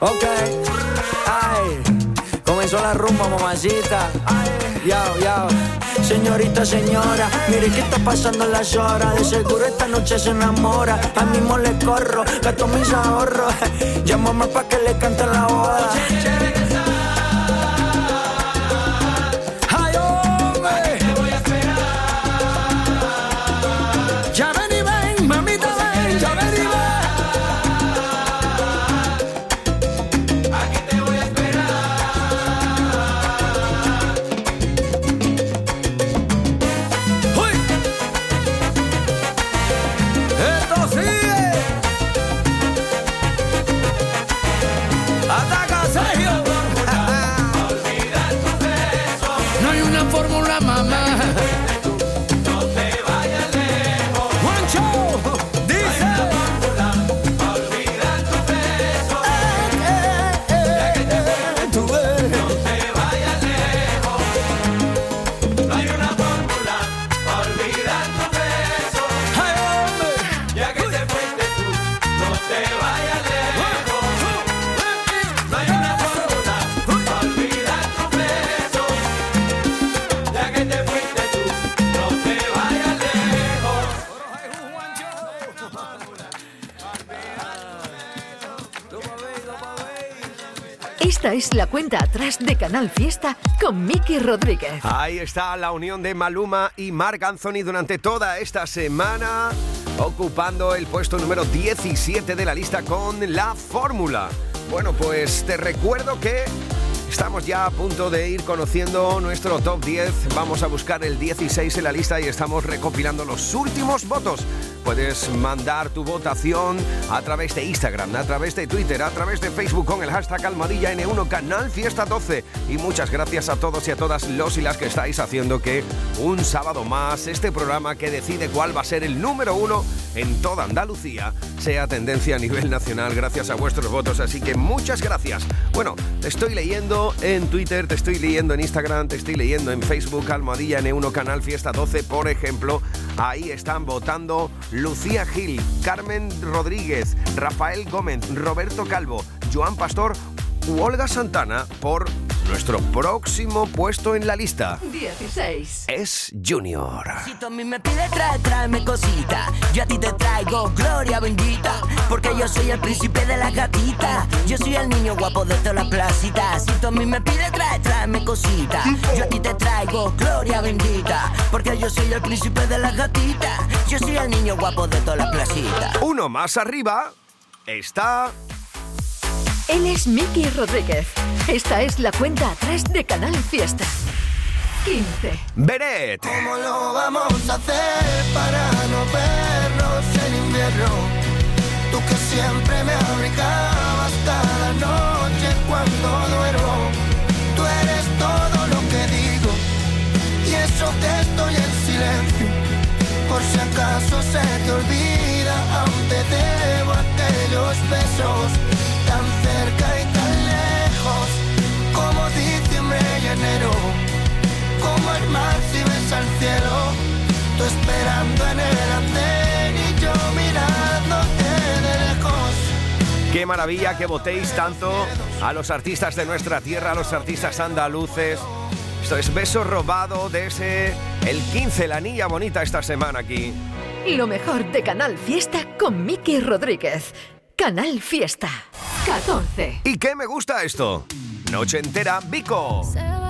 Ok. 0.00 0.24
Ay, 1.26 2.42
comenzó 2.44 2.80
la 2.80 2.94
rumba, 2.94 3.28
mamacita. 3.28 4.10
Ya. 4.86 5.46
Señorita, 6.02 6.64
señora, 6.64 7.28
mire 7.48 7.68
qué 7.68 7.80
está 7.80 7.98
pasando 7.98 8.46
las 8.46 8.74
horas. 8.74 9.14
De 9.14 9.24
seguro 9.24 9.66
esta 9.66 9.86
noche 9.86 10.18
se 10.18 10.30
enamora. 10.30 10.98
A 11.14 11.24
mismo 11.26 11.58
le 11.58 11.72
corro, 11.84 12.24
gasto 12.42 12.66
mis 12.68 12.92
ahorros. 12.92 13.54
Llámame 14.04 14.46
pa' 14.46 14.64
que 14.64 14.78
le 14.78 14.96
cante 14.98 15.26
la 15.26 15.46
boda. 15.46 15.90
La 91.52 91.66
cuenta 91.66 91.98
atrás 92.02 92.38
de 92.38 92.56
Canal 92.56 92.90
Fiesta 92.90 93.36
con 93.60 93.84
Miki 93.84 94.18
Rodríguez. 94.18 94.84
Ahí 94.84 95.18
está 95.18 95.56
la 95.56 95.72
unión 95.72 96.02
de 96.02 96.14
Maluma 96.14 96.72
y 96.76 96.92
Marc 96.92 97.22
Anthony 97.22 97.62
durante 97.64 97.98
toda 97.98 98.38
esta 98.38 98.66
semana, 98.66 99.50
ocupando 99.98 100.74
el 100.74 100.86
puesto 100.86 101.18
número 101.18 101.44
17 101.44 102.36
de 102.36 102.44
la 102.44 102.54
lista 102.54 102.82
con 102.82 103.34
la 103.34 103.54
fórmula. 103.54 104.28
Bueno, 104.70 104.92
pues 104.92 105.44
te 105.44 105.56
recuerdo 105.56 106.20
que 106.20 106.44
estamos 107.10 107.44
ya 107.44 107.66
a 107.66 107.70
punto 107.70 108.10
de 108.10 108.28
ir 108.28 108.44
conociendo 108.44 109.20
nuestro 109.20 109.58
top 109.58 109.84
10. 109.84 110.34
Vamos 110.36 110.62
a 110.62 110.68
buscar 110.68 111.04
el 111.04 111.18
16 111.18 111.76
en 111.78 111.84
la 111.84 111.92
lista 111.92 112.20
y 112.20 112.24
estamos 112.24 112.64
recopilando 112.64 113.24
los 113.24 113.54
últimos 113.54 114.06
votos 114.06 114.44
Puedes 114.84 115.28
mandar 115.34 115.90
tu 115.90 116.04
votación 116.04 116.78
a 117.10 117.22
través 117.22 117.54
de 117.54 117.64
Instagram, 117.64 118.14
a 118.16 118.24
través 118.24 118.54
de 118.54 118.66
Twitter, 118.66 119.02
a 119.02 119.10
través 119.10 119.40
de 119.40 119.50
Facebook 119.50 119.86
con 119.86 120.02
el 120.02 120.10
hashtag 120.10 120.46
Almohadilla 120.46 120.92
N1 120.94 121.28
Canal 121.28 121.70
Fiesta 121.70 122.04
12. 122.04 122.44
Y 122.68 122.78
muchas 122.78 123.10
gracias 123.10 123.48
a 123.48 123.56
todos 123.56 123.86
y 123.88 123.90
a 123.90 123.96
todas 123.96 124.28
los 124.28 124.58
y 124.58 124.62
las 124.62 124.76
que 124.76 124.86
estáis 124.86 125.18
haciendo 125.18 125.60
que 125.60 125.84
un 126.18 126.44
sábado 126.44 126.84
más 126.84 127.26
este 127.26 127.52
programa 127.52 127.94
que 127.94 128.10
decide 128.10 128.48
cuál 128.48 128.76
va 128.76 128.80
a 128.80 128.84
ser 128.84 129.04
el 129.04 129.20
número 129.20 129.54
uno 129.54 129.84
en 130.14 130.40
toda 130.42 130.64
Andalucía 130.64 131.32
sea 131.60 131.86
tendencia 131.86 132.36
a 132.36 132.38
nivel 132.38 132.70
nacional 132.70 133.14
gracias 133.14 133.50
a 133.50 133.54
vuestros 133.54 133.90
votos. 133.90 134.20
Así 134.20 134.40
que 134.40 134.54
muchas 134.54 135.02
gracias. 135.02 135.44
Bueno, 135.72 135.94
te 136.20 136.28
estoy 136.28 136.54
leyendo 136.54 137.14
en 137.22 137.48
Twitter, 137.48 137.86
te 137.86 137.94
estoy 137.94 138.18
leyendo 138.18 138.54
en 138.54 138.60
Instagram, 138.60 139.08
te 139.08 139.16
estoy 139.16 139.34
leyendo 139.34 139.70
en 139.70 139.82
Facebook, 139.82 140.30
Almohadilla 140.32 140.80
N1 140.80 141.12
Canal 141.12 141.42
Fiesta 141.42 141.72
12, 141.72 142.02
por 142.04 142.28
ejemplo. 142.28 142.82
Ahí 143.16 143.50
están 143.50 143.84
votando 143.84 144.50
Lucía 144.72 145.26
Gil, 145.26 145.60
Carmen 145.82 146.30
Rodríguez, 146.42 147.16
Rafael 147.36 147.88
Gómez, 147.90 148.20
Roberto 148.34 148.84
Calvo, 148.84 149.24
Joan 149.52 149.76
Pastor 149.76 150.12
u 150.68 150.80
Olga 150.80 151.08
Santana 151.08 151.66
por 151.80 152.06
nuestro 152.50 152.80
próximo 152.92 153.66
puesto 153.66 154.16
en 154.16 154.26
la 154.26 154.34
lista. 154.34 154.78
16. 154.82 155.84
Es 155.86 156.34
Junior. 156.44 157.06
Si 157.24 157.34
tú 157.34 157.46
a 157.46 157.50
mí 157.50 157.64
me 157.64 157.78
pides 157.78 158.10
trae, 158.10 158.38
tráeme 158.40 158.84
cosita. 158.84 159.52
Yo 159.72 159.84
a 159.84 159.86
ti 159.86 159.98
te 159.98 160.12
traigo 160.14 160.70
gloria 160.74 161.20
bendita. 161.20 161.80
Porque 162.08 162.30
yo 162.36 162.48
soy 162.48 162.72
el 162.72 162.80
príncipe 162.80 163.24
de 163.24 163.36
las 163.36 163.54
gatitas. 163.54 164.26
Yo 164.46 164.58
soy 164.58 164.74
el 164.74 164.88
niño 164.88 165.16
guapo 165.16 165.44
de 165.44 165.54
todas 165.56 165.76
las 165.76 165.86
placitas. 165.86 166.64
Si 166.64 166.72
tú 166.80 166.88
a 166.88 166.90
mí 166.90 167.06
me 167.06 167.20
pides 167.20 167.52
trae, 167.52 167.78
tráeme 167.78 168.24
cosita. 168.24 168.82
Yo 169.16 169.24
a 169.24 169.28
ti 169.28 169.38
te 169.38 169.54
traigo 169.54 170.12
gloria 170.18 170.60
bendita. 170.60 171.32
Porque 171.52 171.78
yo 171.78 171.88
soy 171.88 172.12
el 172.12 172.20
príncipe 172.20 172.66
de 172.66 172.78
las 172.78 172.96
gatitas. 172.96 173.60
Yo 173.88 173.98
soy 174.00 174.16
el 174.16 174.28
niño 174.28 174.56
guapo 174.56 174.88
de 174.88 175.00
todas 175.02 175.18
las 175.18 175.30
placitas. 175.30 175.96
Uno 176.02 176.28
más 176.28 176.56
arriba 176.56 177.12
está 177.64 178.32
Él 179.70 179.86
es 179.86 180.08
Miki 180.08 180.50
Rodríguez. 180.50 181.06
Esta 181.46 181.80
es 181.82 182.00
la 182.00 182.10
cuenta 182.10 182.50
atrás 182.50 182.82
de 182.92 183.04
Canal 183.04 183.36
Fiesta. 183.36 183.84
15. 184.84 185.30
Beret. 185.54 186.20
¿Cómo 186.20 186.56
lo 186.56 186.92
vamos 186.92 187.48
a 187.48 187.54
hacer 187.54 188.34
para 188.34 188.68
no 188.90 189.00
vernos 189.14 190.04
en 190.26 190.34
invierno? 190.44 190.90
Tú 191.92 191.98
que 192.08 192.16
siempre 192.16 192.82
me 192.82 192.94
abrigabas 192.94 194.12
cada 194.24 194.72
noche 194.72 195.48
cuando 195.68 196.36
duermo. 196.36 196.90
Tú 197.54 197.62
eres 197.64 198.04
todo 198.18 198.66
lo 198.74 198.80
que 198.90 199.02
digo 199.14 199.52
y 200.48 200.54
eso 200.66 200.92
que 201.00 201.20
estoy 201.20 201.54
en 201.54 201.72
silencio. 201.86 202.46
Por 203.28 203.40
si 203.40 203.58
acaso 203.60 204.20
se 204.20 204.42
te 204.64 204.72
olvida, 204.72 205.54
aún 205.78 206.08
te 206.08 206.24
debo 206.34 206.92
aquellos 206.92 207.76
besos 207.88 208.89
como 214.80 215.14
el 215.14 215.28
mar 215.30 215.56
si 215.72 215.78
ves 215.78 216.12
al 216.12 216.26
cielo, 216.38 216.92
tú 217.58 217.64
esperando 217.64 218.46
en 218.46 218.60
el 218.60 218.92
andén 218.92 219.76
y 219.76 220.00
yo 220.00 220.12
mirándote 220.34 221.44
de 221.80 222.14
lejos. 222.14 223.32
Qué 223.32 223.46
maravilla 223.46 223.96
que 223.96 224.06
votéis 224.06 224.52
tanto 224.52 225.06
a 225.42 225.52
los 225.52 225.70
artistas 225.70 226.16
de 226.16 226.26
nuestra 226.26 226.60
tierra, 226.60 226.92
a 226.92 226.94
los 226.94 227.12
artistas 227.12 227.60
andaluces. 227.60 228.40
Esto 229.02 229.16
es 229.16 229.32
beso 229.32 229.64
robado 229.64 230.28
de 230.28 230.46
ese, 230.46 230.94
el 231.26 231.40
15, 231.52 231.88
la 231.88 232.00
niña 232.00 232.26
bonita 232.26 232.62
esta 232.62 232.82
semana 232.82 233.20
aquí. 233.20 233.52
Lo 234.06 234.26
mejor 234.26 234.70
de 234.72 234.82
Canal 234.82 235.18
Fiesta 235.18 235.76
con 235.78 236.04
Miki 236.04 236.40
Rodríguez. 236.40 237.14
Canal 237.56 238.00
Fiesta. 238.00 238.48
14. 239.06 239.82
¿Y 239.84 239.98
qué 239.98 240.14
me 240.14 240.26
gusta 240.26 240.62
esto? 240.62 241.06
Noche 241.50 241.78
entera, 241.78 242.20
Vico. 242.24 242.82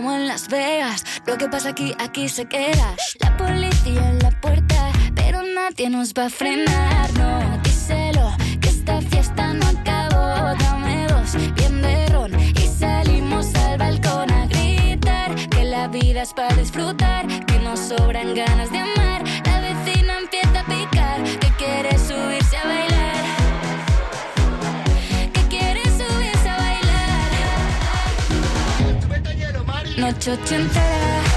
como 0.00 0.14
en 0.14 0.26
Las 0.26 0.48
Vegas. 0.48 1.04
Lo 1.26 1.36
que 1.36 1.46
pasa 1.46 1.70
aquí, 1.70 1.94
aquí 1.98 2.26
se 2.30 2.46
queda. 2.46 2.96
La 3.20 3.36
policía 3.36 4.08
en 4.08 4.18
la 4.20 4.30
puerta 4.40 4.92
Pero 5.14 5.42
nadie 5.42 5.90
nos 5.90 6.14
va 6.14 6.26
a 6.26 6.30
frenar. 6.30 7.12
No, 7.18 7.58
díselo 7.62 8.32
que 8.62 8.68
esta 8.70 9.02
fiesta 9.02 9.52
no 9.52 9.66
acabó. 9.66 10.56
Dame 10.58 11.06
dos, 11.08 11.34
bien 11.54 11.82
de 11.82 12.06
ron 12.06 12.32
Y 12.40 12.66
salimos 12.66 13.54
al 13.56 13.76
balcón 13.76 14.30
a 14.30 14.46
gritar 14.46 15.34
Que 15.50 15.64
la 15.64 15.86
vida 15.88 16.22
es 16.22 16.32
para 16.32 16.54
disfrutar 16.56 17.26
Que 17.44 17.58
nos 17.58 17.78
sobran 17.80 18.34
ganas 18.34 18.72
de 18.72 18.78
amar 18.78 18.89
Noche 30.10 30.32
ochentera, 30.32 31.29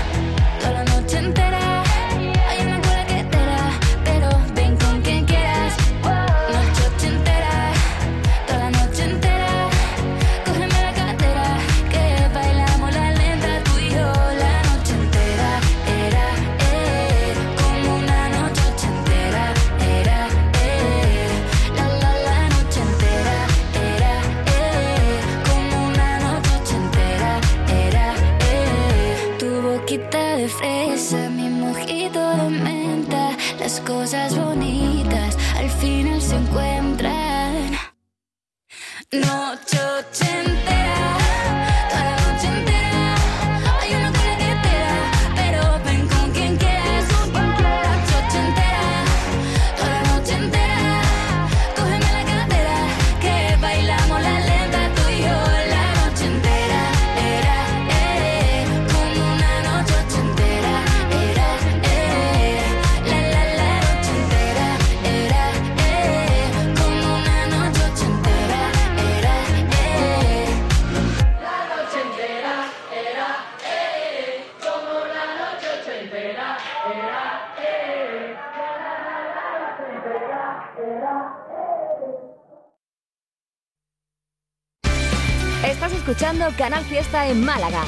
Canal 86.64 86.86
Fiesta 86.86 87.28
en 87.28 87.44
Málaga. 87.44 87.84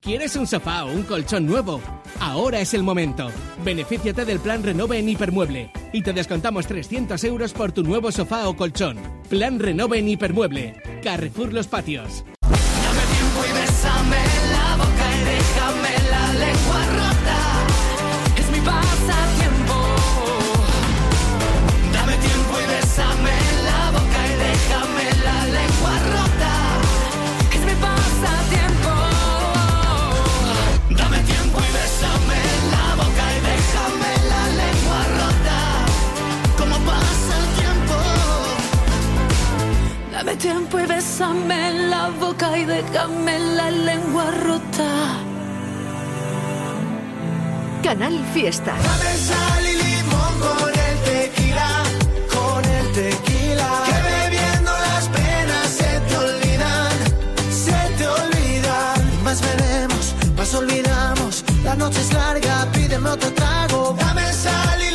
¿Quieres 0.00 0.36
un 0.36 0.46
sofá 0.46 0.84
o 0.84 0.92
un 0.92 1.02
colchón 1.02 1.44
nuevo? 1.44 1.80
Ahora 2.20 2.60
es 2.60 2.72
el 2.72 2.84
momento. 2.84 3.32
Benefíciate 3.64 4.24
del 4.24 4.38
plan 4.38 4.62
Renove 4.62 5.00
en 5.00 5.08
Hipermueble 5.08 5.72
y 5.92 6.00
te 6.00 6.12
descontamos 6.12 6.68
300 6.68 7.24
euros 7.24 7.52
por 7.52 7.72
tu 7.72 7.82
nuevo 7.82 8.12
sofá 8.12 8.48
o 8.48 8.54
colchón. 8.54 8.96
Plan 9.28 9.58
Renove 9.58 9.98
en 9.98 10.08
Hipermueble. 10.08 11.00
Carrefour 11.02 11.52
Los 11.52 11.66
Patios. 11.66 12.24
Tiempo 40.38 40.78
y 40.78 40.84
bésame 40.84 41.68
en 41.68 41.90
la 41.90 42.10
boca 42.10 42.58
y 42.58 42.64
déjame 42.64 43.38
la 43.38 43.70
lengua 43.70 44.30
rota. 44.44 45.20
Canal 47.82 48.18
Fiesta. 48.34 48.72
Dame 48.72 49.16
sal 49.16 49.64
y 49.64 49.76
limón 49.76 50.34
con 50.40 50.68
el 50.68 50.98
tequila, 51.04 51.82
con 52.34 52.64
el 52.64 52.92
tequila. 52.92 53.84
Que 53.86 53.96
bebiendo 54.10 54.72
las 54.72 55.08
penas 55.08 55.68
se 55.68 56.00
te 56.08 56.16
olvidan, 56.16 56.92
se 57.50 57.94
te 57.96 58.06
olvidan. 58.06 59.24
Más 59.24 59.40
veremos, 59.40 60.14
más 60.36 60.54
olvidamos. 60.54 61.44
La 61.62 61.74
noche 61.74 62.00
es 62.00 62.12
larga, 62.12 62.66
pídeme 62.72 63.08
otro 63.10 63.32
trago. 63.32 63.96
Dame 63.98 64.32
sal 64.32 64.82
y 64.82 64.93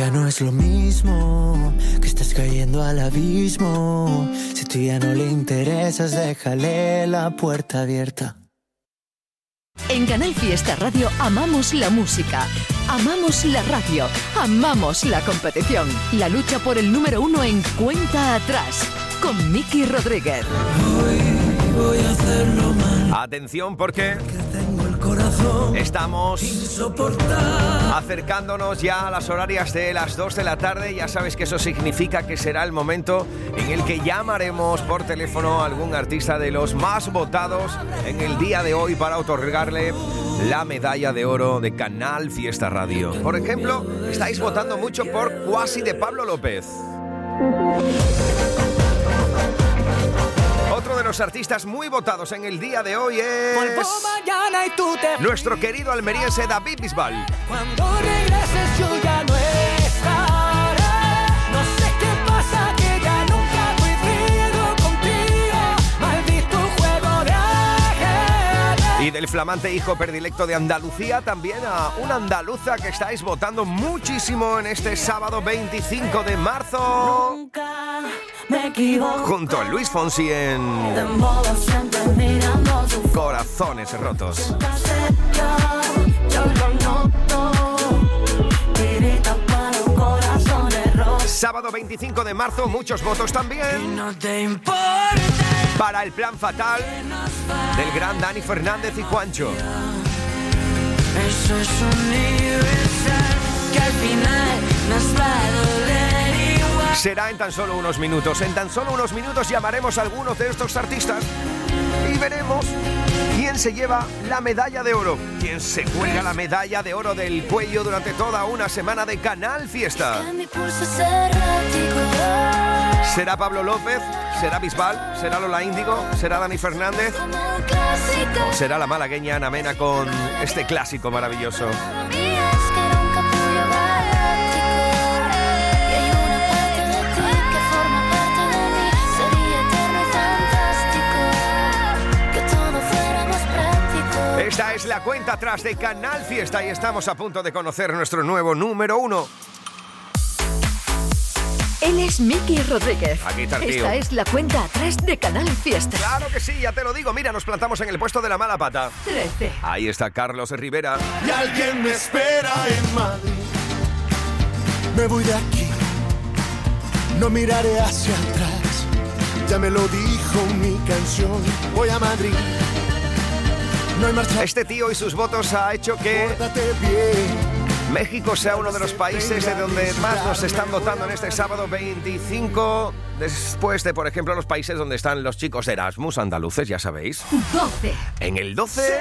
ya 0.00 0.10
no 0.10 0.26
es 0.26 0.40
lo 0.40 0.50
mismo, 0.50 1.74
que 2.00 2.08
estás 2.08 2.32
cayendo 2.32 2.82
al 2.82 3.00
abismo. 3.00 4.26
Si 4.54 4.64
tú 4.64 4.78
ya 4.78 4.98
no 4.98 5.12
le 5.12 5.30
interesas, 5.30 6.12
déjale 6.12 7.06
la 7.06 7.36
puerta 7.36 7.82
abierta. 7.82 8.36
En 9.90 10.06
Canal 10.06 10.34
Fiesta 10.34 10.74
Radio 10.76 11.10
amamos 11.18 11.74
la 11.74 11.90
música, 11.90 12.46
amamos 12.88 13.44
la 13.44 13.62
radio, 13.64 14.06
amamos 14.40 15.04
la 15.04 15.20
competición. 15.20 15.86
La 16.12 16.30
lucha 16.30 16.58
por 16.60 16.78
el 16.78 16.90
número 16.90 17.20
uno 17.20 17.44
en 17.44 17.60
cuenta 17.78 18.36
atrás 18.36 18.88
con 19.20 19.52
Miki 19.52 19.84
Rodríguez. 19.84 20.46
Voy 21.76 21.98
a 21.98 22.10
hacerlo 22.10 22.72
mal, 22.72 23.14
Atención 23.24 23.76
porque 23.76 24.16
estamos 25.74 26.42
acercándonos 27.94 28.80
ya 28.80 29.08
a 29.08 29.10
las 29.10 29.28
horarias 29.28 29.72
de 29.72 29.92
las 29.92 30.16
2 30.16 30.36
de 30.36 30.44
la 30.44 30.56
tarde. 30.56 30.94
Ya 30.94 31.08
sabes 31.08 31.36
que 31.36 31.44
eso 31.44 31.58
significa 31.58 32.26
que 32.26 32.36
será 32.36 32.64
el 32.64 32.72
momento 32.72 33.26
en 33.56 33.70
el 33.70 33.84
que 33.84 34.00
llamaremos 34.00 34.80
por 34.82 35.04
teléfono 35.04 35.62
a 35.62 35.66
algún 35.66 35.94
artista 35.94 36.38
de 36.38 36.50
los 36.50 36.74
más 36.74 37.12
votados 37.12 37.78
en 38.06 38.20
el 38.20 38.38
día 38.38 38.62
de 38.62 38.74
hoy 38.74 38.94
para 38.94 39.18
otorgarle 39.18 39.92
la 40.48 40.64
medalla 40.64 41.12
de 41.12 41.24
oro 41.24 41.60
de 41.60 41.74
Canal 41.74 42.30
Fiesta 42.30 42.70
Radio. 42.70 43.12
Por 43.22 43.36
ejemplo, 43.36 43.84
estáis 44.10 44.40
votando 44.40 44.78
mucho 44.78 45.04
por 45.04 45.44
Cuasi 45.44 45.82
de 45.82 45.94
Pablo 45.94 46.24
López. 46.24 46.66
Los 51.10 51.20
artistas 51.20 51.66
muy 51.66 51.88
votados 51.88 52.30
en 52.30 52.44
el 52.44 52.60
día 52.60 52.84
de 52.84 52.96
hoy 52.96 53.18
es 53.18 53.58
nuestro 55.18 55.58
querido 55.58 55.90
almeriense 55.90 56.46
David 56.46 56.78
Bisbal. 56.80 57.26
Cuando 57.48 57.98
regreses 57.98 58.78
yo 58.78 59.02
ya 59.02 59.19
Y 69.00 69.10
del 69.10 69.28
flamante 69.28 69.72
hijo 69.72 69.96
predilecto 69.96 70.46
de 70.46 70.54
Andalucía, 70.54 71.22
también 71.22 71.58
a 71.66 71.90
una 72.02 72.16
andaluza 72.16 72.76
que 72.76 72.88
estáis 72.88 73.22
votando 73.22 73.64
muchísimo 73.64 74.58
en 74.58 74.66
este 74.66 74.94
sábado 74.94 75.40
25 75.40 76.22
de 76.22 76.36
marzo, 76.36 77.32
Nunca 77.34 78.00
me 78.50 78.66
equivoco. 78.66 79.24
junto 79.24 79.58
a 79.58 79.64
Luis 79.64 79.88
Fonsi 79.88 80.30
en 80.30 80.60
Corazones 83.14 83.98
Rotos. 83.98 84.54
Sábado 91.26 91.70
25 91.70 92.22
de 92.24 92.34
marzo, 92.34 92.68
muchos 92.68 93.02
votos 93.02 93.32
también 93.32 93.96
No 93.96 94.12
te 94.14 94.42
importa. 94.42 95.59
Para 95.80 96.02
el 96.02 96.12
plan 96.12 96.38
fatal 96.38 96.84
del 97.74 97.90
gran 97.92 98.20
Dani 98.20 98.42
Fernández 98.42 98.92
y 98.98 99.02
Juancho. 99.02 99.50
Eso 101.26 101.56
es 101.56 101.68
universal. 101.80 103.38
Que 103.72 103.78
al 103.78 103.92
final 103.92 104.58
nos 104.90 105.18
va 105.18 105.24
a 105.24 105.50
doler 105.52 106.58
igual. 106.58 106.96
Será 106.96 107.30
en 107.30 107.38
tan 107.38 107.50
solo 107.50 107.78
unos 107.78 107.98
minutos. 107.98 108.42
En 108.42 108.54
tan 108.54 108.68
solo 108.68 108.92
unos 108.92 109.14
minutos 109.14 109.48
llamaremos 109.48 109.96
a 109.96 110.02
algunos 110.02 110.38
de 110.38 110.50
estos 110.50 110.76
artistas 110.76 111.24
y 112.12 112.18
veremos 112.18 112.66
quién 113.36 113.58
se 113.58 113.72
lleva 113.72 114.06
la 114.28 114.42
medalla 114.42 114.82
de 114.82 114.92
oro. 114.92 115.16
Quién 115.40 115.62
se 115.62 115.84
cuelga 115.84 116.22
la 116.22 116.34
medalla 116.34 116.82
de 116.82 116.92
oro 116.92 117.14
del 117.14 117.44
cuello 117.44 117.84
durante 117.84 118.12
toda 118.12 118.44
una 118.44 118.68
semana 118.68 119.06
de 119.06 119.16
Canal 119.16 119.66
Fiesta. 119.66 120.22
¿Será 123.14 123.36
Pablo 123.36 123.64
López? 123.64 124.00
¿Será 124.38 124.60
Bisbal? 124.60 125.16
¿Será 125.20 125.40
Lola 125.40 125.64
Índigo? 125.64 126.06
¿Será 126.16 126.38
Dani 126.38 126.56
Fernández? 126.56 127.12
Como 127.12 127.56
un 127.56 127.62
clásico. 127.62 128.48
¿O 128.48 128.52
será 128.52 128.78
la 128.78 128.86
malagueña 128.86 129.34
Ana 129.34 129.50
Mena 129.50 129.74
con 129.74 130.08
este 130.40 130.64
clásico 130.64 131.10
maravilloso? 131.10 131.68
Esta 144.38 144.74
es 144.74 144.84
la 144.86 145.02
cuenta 145.02 145.32
atrás 145.32 145.64
de 145.64 145.74
Canal 145.74 146.22
Fiesta 146.22 146.64
y 146.64 146.68
estamos 146.68 147.08
a 147.08 147.16
punto 147.16 147.42
de 147.42 147.52
conocer 147.52 147.92
nuestro 147.92 148.22
nuevo 148.22 148.54
número 148.54 148.98
uno. 148.98 149.26
Él 151.80 151.98
es 151.98 152.20
Miki 152.20 152.62
Rodríguez. 152.62 153.20
Aquí 153.24 153.42
está 153.42 153.56
el 153.56 153.62
tío. 153.66 153.84
Esta 153.86 153.94
es 153.94 154.12
la 154.12 154.24
cuenta 154.24 154.64
atrás 154.64 154.96
de 154.98 155.16
Canal 155.16 155.48
Fiesta. 155.48 155.96
Claro 155.96 156.26
que 156.28 156.38
sí, 156.38 156.52
ya 156.60 156.72
te 156.72 156.84
lo 156.84 156.92
digo. 156.92 157.12
Mira, 157.14 157.32
nos 157.32 157.44
plantamos 157.44 157.80
en 157.80 157.88
el 157.88 157.98
puesto 157.98 158.20
de 158.20 158.28
la 158.28 158.36
mala 158.36 158.58
pata. 158.58 158.90
13. 159.04 159.50
Ahí 159.62 159.88
está 159.88 160.10
Carlos 160.10 160.50
Rivera. 160.50 160.98
Y 161.26 161.30
alguien 161.30 161.82
me 161.82 161.92
espera 161.92 162.52
en 162.68 162.94
Madrid. 162.94 163.32
Me 164.96 165.06
voy 165.06 165.24
de 165.24 165.32
aquí, 165.32 165.68
no 167.18 167.30
miraré 167.30 167.80
hacia 167.80 168.14
atrás. 168.14 168.86
Ya 169.48 169.58
me 169.58 169.70
lo 169.70 169.86
dijo 169.88 170.46
mi 170.58 170.76
canción. 170.86 171.42
Voy 171.74 171.88
a 171.88 171.98
Madrid. 171.98 172.34
No 174.00 174.06
hay 174.06 174.12
marcha. 174.12 174.42
Este 174.42 174.64
tío 174.64 174.90
y 174.90 174.94
sus 174.94 175.14
votos 175.14 175.52
ha 175.54 175.74
hecho 175.74 175.96
que 175.96 176.26
Pórtate 176.28 176.72
bien. 176.80 177.49
México 177.92 178.36
sea 178.36 178.56
uno 178.56 178.70
de 178.70 178.78
los 178.78 178.92
países 178.92 179.44
de 179.44 179.54
donde 179.54 179.92
más 179.94 180.24
nos 180.24 180.42
están 180.44 180.70
votando 180.70 181.06
en 181.06 181.10
este 181.10 181.30
sábado 181.32 181.66
25, 181.66 182.94
después 183.18 183.82
de, 183.82 183.92
por 183.92 184.06
ejemplo, 184.06 184.34
los 184.34 184.46
países 184.46 184.78
donde 184.78 184.94
están 184.94 185.22
los 185.22 185.36
chicos 185.36 185.66
de 185.66 185.72
Erasmus 185.72 186.18
andaluces, 186.18 186.68
ya 186.68 186.78
sabéis. 186.78 187.24
12. 187.52 187.94
En 188.20 188.36
el 188.36 188.54
12, 188.54 189.00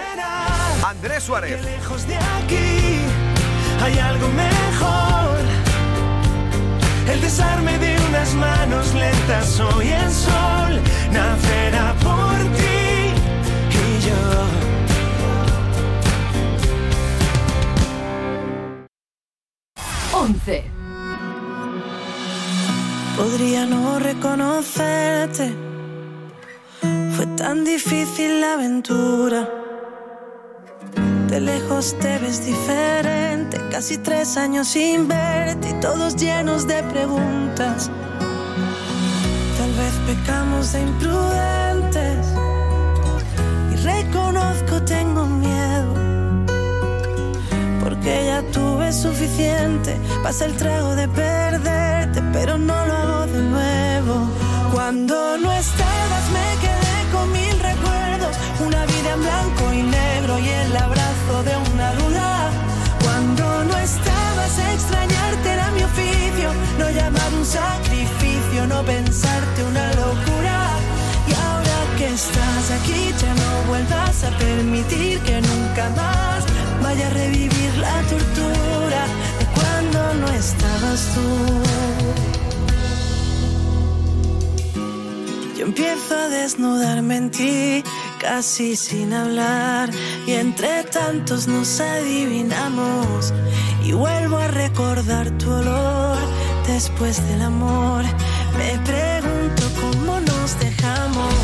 Andrés 0.84 1.24
Suárez. 1.24 1.64
Lejos 1.64 2.08
de 2.08 2.16
aquí 2.16 3.00
hay 3.84 4.00
algo 4.00 4.28
mejor. 4.30 5.40
El 7.12 7.22
desarme 7.22 7.78
de 7.78 7.96
unas 8.10 8.34
manos 8.34 8.94
lentas 8.94 9.60
hoy 9.60 9.88
el 9.88 10.12
sol 10.12 10.82
nacerá 11.12 11.94
por 12.04 12.29
11. 20.30 20.64
Podría 23.18 23.66
no 23.66 23.98
reconocerte. 23.98 25.56
Fue 27.16 27.26
tan 27.36 27.66
difícil 27.66 28.40
la 28.42 28.54
aventura. 28.54 29.50
De 31.30 31.40
lejos 31.42 31.96
te 32.00 32.20
ves 32.20 32.46
diferente, 32.46 33.58
casi 33.72 33.98
tres 33.98 34.38
años 34.38 34.68
sin 34.68 35.08
verte 35.08 35.70
y 35.70 35.74
todos 35.82 36.16
llenos 36.16 36.68
de 36.68 36.84
preguntas. 36.84 37.90
Tal 39.58 39.72
vez 39.82 39.94
pecamos 40.06 40.74
de 40.74 40.82
imprudentes 40.82 42.28
y 43.74 43.76
reconozco 43.78 44.82
tengo 44.84 45.26
miedo. 45.26 45.69
Porque 48.10 48.26
ya 48.26 48.42
tuve 48.52 48.92
suficiente, 48.92 49.96
pasa 50.24 50.46
el 50.46 50.58
trago 50.58 50.96
de 50.96 51.08
perderte, 51.10 52.24
pero 52.34 52.58
no 52.58 52.74
lo 52.88 52.94
hago 52.94 53.28
de 53.28 53.40
nuevo. 53.40 54.28
Cuando 54.74 55.38
no 55.38 55.52
estabas 55.52 56.26
me 56.34 56.48
quedé 56.60 56.98
con 57.12 57.32
mil 57.32 57.56
recuerdos, 57.60 58.36
una 58.66 58.84
vida 58.88 59.14
en 59.14 59.22
blanco 59.22 59.74
y 59.74 59.84
negro 59.84 60.40
y 60.40 60.50
el 60.50 60.76
abrazo 60.76 61.44
de 61.46 61.56
una 61.72 61.94
duda. 62.02 62.50
Cuando 63.04 63.66
no 63.66 63.78
estabas 63.78 64.58
extrañarte 64.74 65.48
era 65.48 65.70
mi 65.70 65.84
oficio, 65.84 66.50
no 66.80 66.90
llamar 66.90 67.32
un 67.38 67.46
sacrificio, 67.46 68.66
no 68.66 68.82
pensarte 68.86 69.64
una 69.70 69.86
locura. 69.94 70.58
Y 71.28 71.34
ahora 71.46 71.78
que 72.00 72.08
estás 72.08 72.72
aquí 72.72 73.14
ya 73.22 73.34
no 73.36 73.68
vuelvas 73.68 74.24
a 74.24 74.32
permitir 74.40 75.20
que 75.20 75.42
nunca 75.42 75.92
más 75.96 76.39
vaya 76.90 77.08
a 77.08 77.10
revivir 77.12 77.72
la 77.78 78.02
tortura 78.14 79.02
de 79.40 79.46
cuando 79.58 80.00
no 80.22 80.28
estabas 80.44 81.02
tú. 81.14 81.28
Yo 85.56 85.66
empiezo 85.66 86.16
a 86.18 86.30
desnudarme 86.30 87.16
en 87.18 87.30
ti, 87.30 87.84
casi 88.20 88.76
sin 88.76 89.14
hablar, 89.14 89.92
y 90.26 90.32
entre 90.46 90.84
tantos 90.86 91.48
nos 91.48 91.80
adivinamos. 91.80 93.34
Y 93.84 93.92
vuelvo 93.92 94.38
a 94.38 94.48
recordar 94.48 95.26
tu 95.38 95.52
olor 95.52 96.18
después 96.66 97.16
del 97.28 97.42
amor. 97.44 98.04
Me 98.58 98.72
pregunto 98.92 99.64
cómo 99.82 100.20
nos 100.22 100.60
dejamos. 100.66 101.36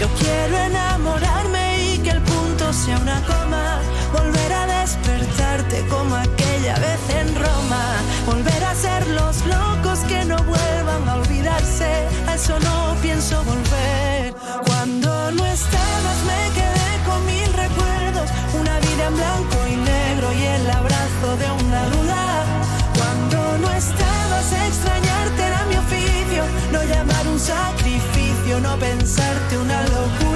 Yo 0.00 0.08
quiero 0.20 0.54
enamorarme 0.70 1.64
y 1.94 1.98
que 2.04 2.10
el 2.10 2.22
punto 2.22 2.64
sea 2.74 2.98
una 2.98 3.18
coma. 3.30 3.80
Volver 4.12 4.45
despertarte 4.86 5.84
como 5.88 6.14
aquella 6.14 6.74
vez 6.78 7.00
en 7.20 7.34
Roma. 7.34 7.84
Volver 8.24 8.62
a 8.64 8.74
ser 8.74 9.04
los 9.08 9.44
locos 9.44 9.98
que 10.06 10.24
no 10.24 10.36
vuelvan 10.44 11.08
a 11.08 11.16
olvidarse. 11.16 11.90
A 12.28 12.34
eso 12.36 12.54
no 12.60 12.94
pienso 13.02 13.42
volver. 13.42 14.34
Cuando 14.64 15.32
no 15.32 15.44
estabas 15.44 16.18
me 16.30 16.40
quedé 16.58 16.90
con 17.04 17.18
mil 17.26 17.50
recuerdos. 17.64 18.28
Una 18.60 18.78
vida 18.86 19.04
en 19.10 19.16
blanco 19.16 19.56
y 19.72 19.76
negro 19.92 20.26
y 20.32 20.42
el 20.56 20.70
abrazo 20.70 21.28
de 21.42 21.48
una 21.64 21.82
duda. 21.94 22.22
Cuando 22.98 23.38
no 23.62 23.68
estabas 23.72 24.46
extrañarte 24.68 25.40
era 25.50 25.64
mi 25.70 25.76
oficio. 25.84 26.42
No 26.70 26.80
llamar 26.84 27.26
un 27.26 27.40
sacrificio, 27.40 28.60
no 28.60 28.76
pensarte 28.76 29.58
una 29.58 29.82
locura. 29.82 30.35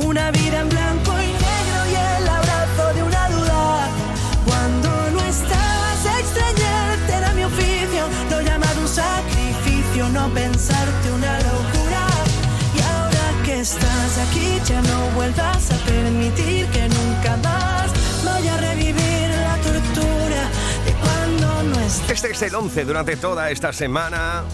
una 0.00 0.30
vida 0.30 0.60
en 0.60 0.68
blanco 0.68 1.12
y 1.12 1.26
negro 1.26 1.80
y 1.90 1.94
el 1.94 2.28
abrazo 2.28 2.94
de 2.94 3.02
una 3.02 3.28
duda 3.30 3.88
cuando 4.46 5.10
no 5.12 5.20
estabas 5.24 6.06
extrañarte 6.20 7.12
era 7.12 7.32
mi 7.34 7.44
oficio 7.44 8.08
no 8.30 8.40
llamar 8.40 8.78
un 8.78 8.88
sacrificio 8.88 10.08
no 10.10 10.28
pensarte 10.30 11.12
una 11.12 11.38
locura 11.38 12.06
y 12.74 12.80
ahora 12.82 13.44
que 13.44 13.60
estás 13.60 14.18
aquí 14.28 14.60
ya 14.66 14.80
no 14.82 15.10
vuelvas 15.14 15.70
a 15.70 15.76
permitir 15.84 16.66
que 16.68 16.88
nunca 16.88 17.36
más 17.42 17.90
vaya 18.24 18.54
a 18.54 18.58
revivir 18.58 19.28
la 19.30 19.56
tortura 19.56 20.42
de 20.84 20.92
cuando 20.94 21.62
no 21.64 21.80
estás. 21.80 22.10
Este 22.10 22.30
es 22.32 22.42
el 22.42 22.54
11 22.54 22.84
durante 22.84 23.16
toda 23.16 23.50
esta 23.50 23.72
semana. 23.72 24.44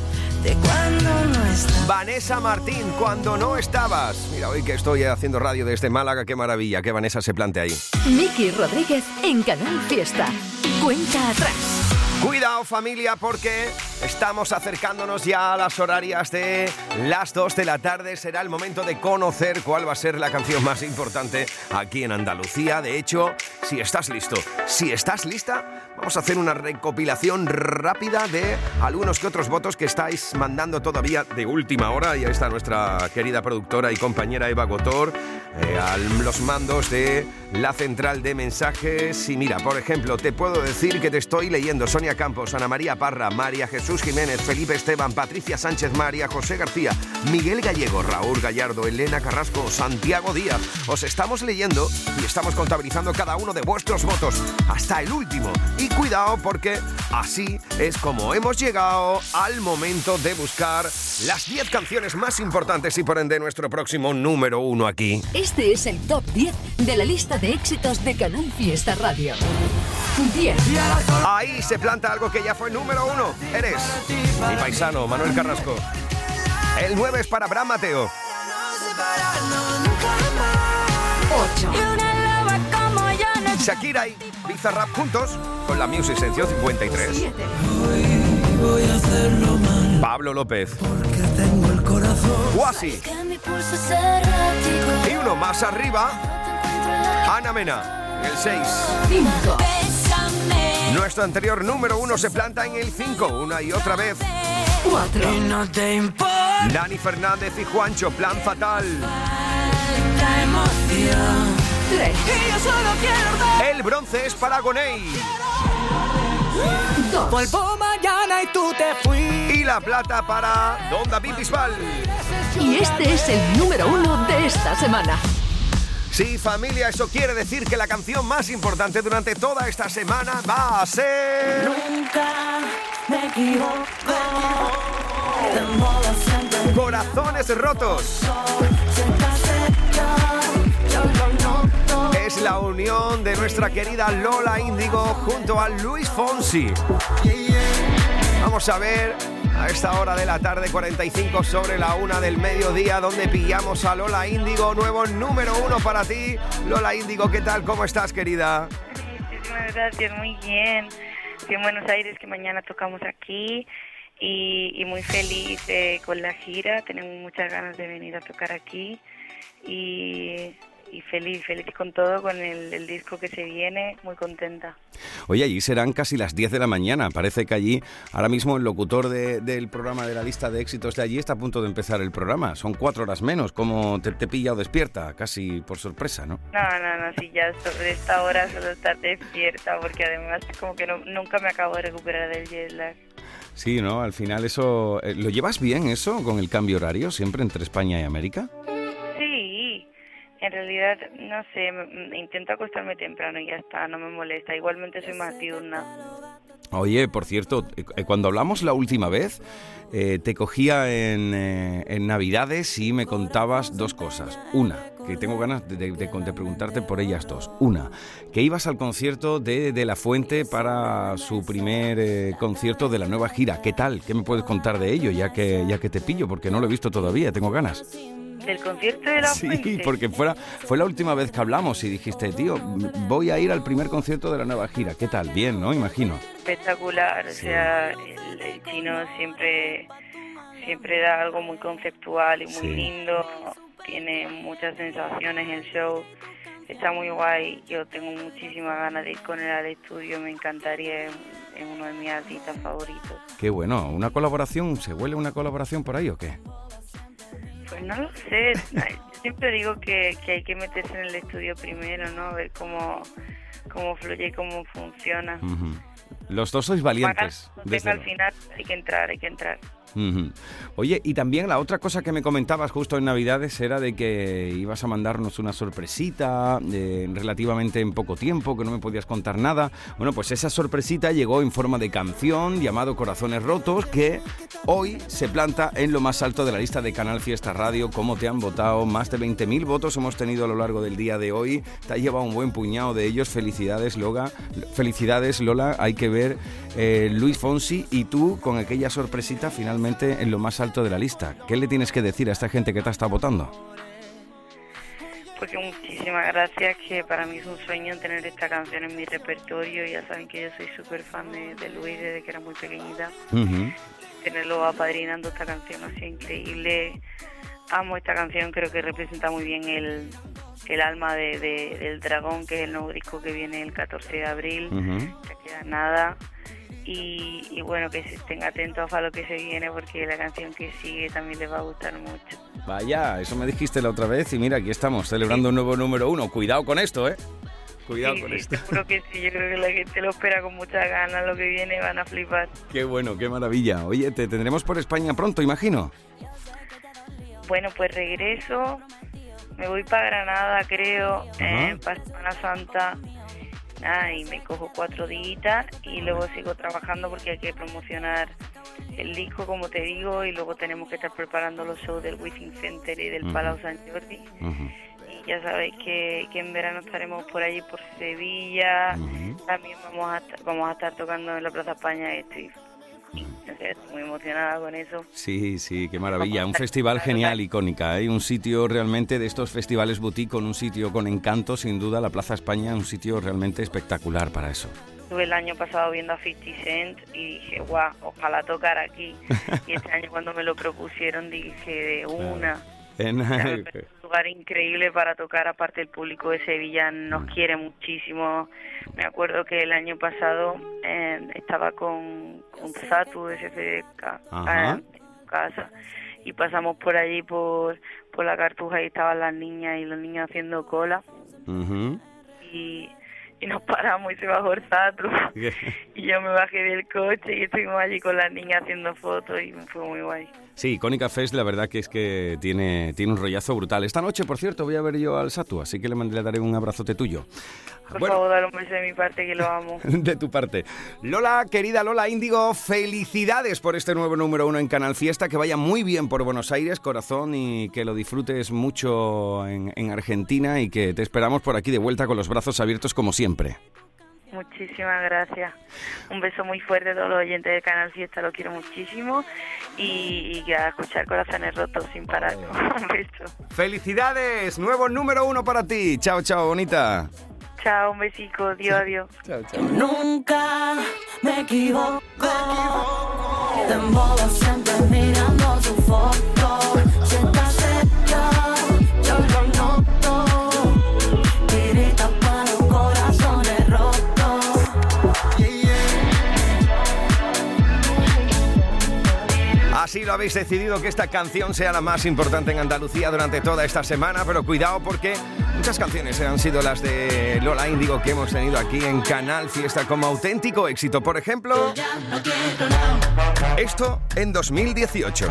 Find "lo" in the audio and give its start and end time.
195.14-195.28, 226.60-226.66, 257.96-258.12, 285.92-286.00, 290.48-290.56, 300.30-300.38, 329.00-329.12, 340.00-340.10, 341.26-341.36, 390.44-390.54, 429.34-429.46, 437.84-437.94, 448.22-448.32, 480.04-480.12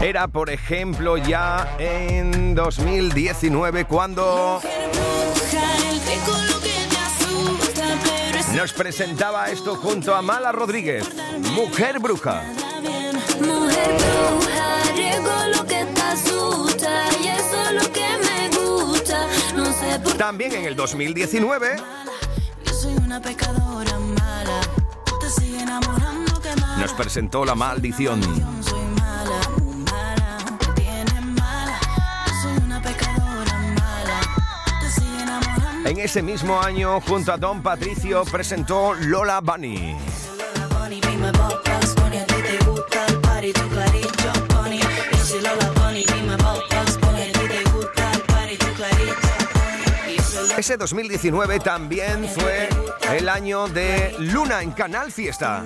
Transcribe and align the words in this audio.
Era, 0.00 0.26
por 0.26 0.50
ejemplo, 0.50 1.18
ya 1.18 1.76
en 1.78 2.56
2019 2.56 3.84
cuando 3.84 4.60
nos 8.62 8.72
presentaba 8.72 9.50
esto 9.50 9.74
junto 9.74 10.14
a 10.14 10.22
Mala 10.22 10.52
Rodríguez, 10.52 11.04
Mujer 11.52 11.98
Bruja. 11.98 12.44
Mujer 13.40 13.96
bruja, 13.98 14.92
riego 14.94 15.32
lo 15.56 15.66
que 15.66 15.84
te 15.84 16.00
asusta 16.00 17.06
y 17.20 17.26
eso 17.26 17.60
es 17.60 17.72
lo 17.72 17.92
que 17.92 18.06
me 18.22 18.56
gusta. 18.56 19.26
No 19.56 19.64
sé 19.64 19.98
por 19.98 20.12
También 20.12 20.52
en 20.52 20.64
el 20.66 20.76
2019 20.76 21.76
Yo 22.64 22.72
soy 22.72 22.94
una 23.04 23.20
pecadora 23.20 23.98
mala. 23.98 24.60
Te 25.20 25.28
sigue 25.28 25.60
enamorando 25.60 26.40
que 26.40 26.54
mala. 26.60 26.76
nos 26.76 26.92
presentó 26.92 27.44
La 27.44 27.56
Maldición. 27.56 28.22
Soy 28.62 28.80
mala, 29.00 29.40
mala. 29.40 29.61
En 35.84 35.98
ese 35.98 36.22
mismo 36.22 36.60
año, 36.60 37.00
junto 37.00 37.32
a 37.32 37.36
Don 37.36 37.62
Patricio, 37.62 38.24
presentó 38.24 38.94
Lola 38.94 39.40
Bunny. 39.40 39.96
Ese 50.56 50.76
2019 50.76 51.58
también 51.58 52.28
fue 52.28 52.68
el 53.16 53.28
año 53.28 53.66
de 53.66 54.14
Luna 54.18 54.62
en 54.62 54.70
Canal 54.70 55.10
Fiesta. 55.10 55.64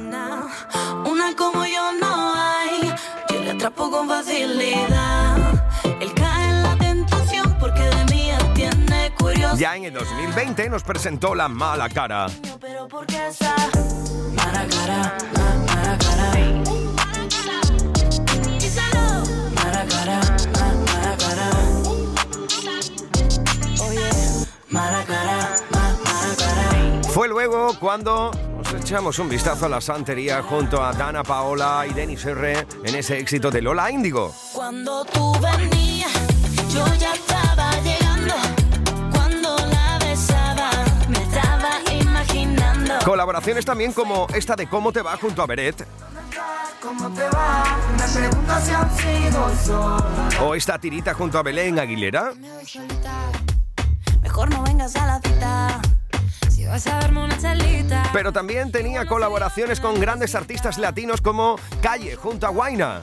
Una 1.04 1.36
como 1.36 1.66
yo 1.66 1.92
no 2.00 2.34
hay. 2.34 2.94
Yo 3.28 3.40
le 3.40 3.50
atrapo 3.50 3.90
con 3.90 4.08
facilidad. 4.08 5.55
Ya 9.56 9.74
en 9.76 9.84
el 9.84 9.92
2020 9.94 10.68
nos 10.68 10.82
presentó 10.82 11.34
La 11.34 11.48
Mala 11.48 11.88
Cara. 11.88 12.26
Pero 12.60 12.86
porque 12.88 13.28
esa 13.28 13.54
mala 14.34 14.66
cara, 14.68 15.16
ma- 15.34 15.74
mala 15.74 15.98
cara. 15.98 16.42
Mala 19.54 19.86
cara, 19.88 20.20
ma- 20.58 20.74
mala 20.92 21.16
cara. 21.16 21.50
Oye, 23.88 24.10
mala 24.68 25.04
cara, 25.04 25.56
ma- 25.70 25.96
mala 26.04 26.36
cara. 26.36 27.02
Fue 27.10 27.28
luego 27.28 27.72
cuando 27.80 28.30
nos 28.56 28.74
echamos 28.74 29.18
un 29.18 29.28
vistazo 29.30 29.66
a 29.66 29.68
la 29.70 29.80
santería 29.80 30.42
junto 30.42 30.82
a 30.84 30.92
Dana 30.92 31.22
Paola 31.22 31.86
y 31.88 31.94
Denis 31.94 32.24
R 32.26 32.66
en 32.84 32.94
ese 32.94 33.18
éxito 33.18 33.50
de 33.50 33.62
Lola 33.62 33.90
Índigo. 33.90 34.34
Cuando 34.52 35.04
tú 35.06 35.32
venías, 35.40 36.12
yo 36.74 36.84
ya 36.98 37.14
estaba 37.14 37.45
Colaboraciones 43.06 43.64
también 43.64 43.92
como 43.92 44.26
esta 44.34 44.56
de 44.56 44.66
Cómo 44.66 44.90
te 44.90 45.00
va 45.00 45.16
junto 45.16 45.40
a 45.40 45.46
Beret 45.46 45.86
o 50.40 50.54
esta 50.56 50.76
tirita 50.80 51.14
junto 51.14 51.38
a 51.38 51.44
Belén 51.44 51.78
Aguilera. 51.78 52.32
Mejor 54.22 54.50
no 54.50 54.60
vengas 54.64 54.96
a 54.96 55.06
la 55.06 55.20
cita. 55.20 55.80
Pero 58.12 58.32
también 58.32 58.72
tenía 58.72 59.06
colaboraciones 59.06 59.78
con 59.78 60.00
grandes 60.00 60.34
artistas 60.34 60.76
latinos 60.76 61.20
como 61.20 61.60
Calle 61.80 62.16
junto 62.16 62.48
a 62.48 62.50
Guaina. 62.50 63.02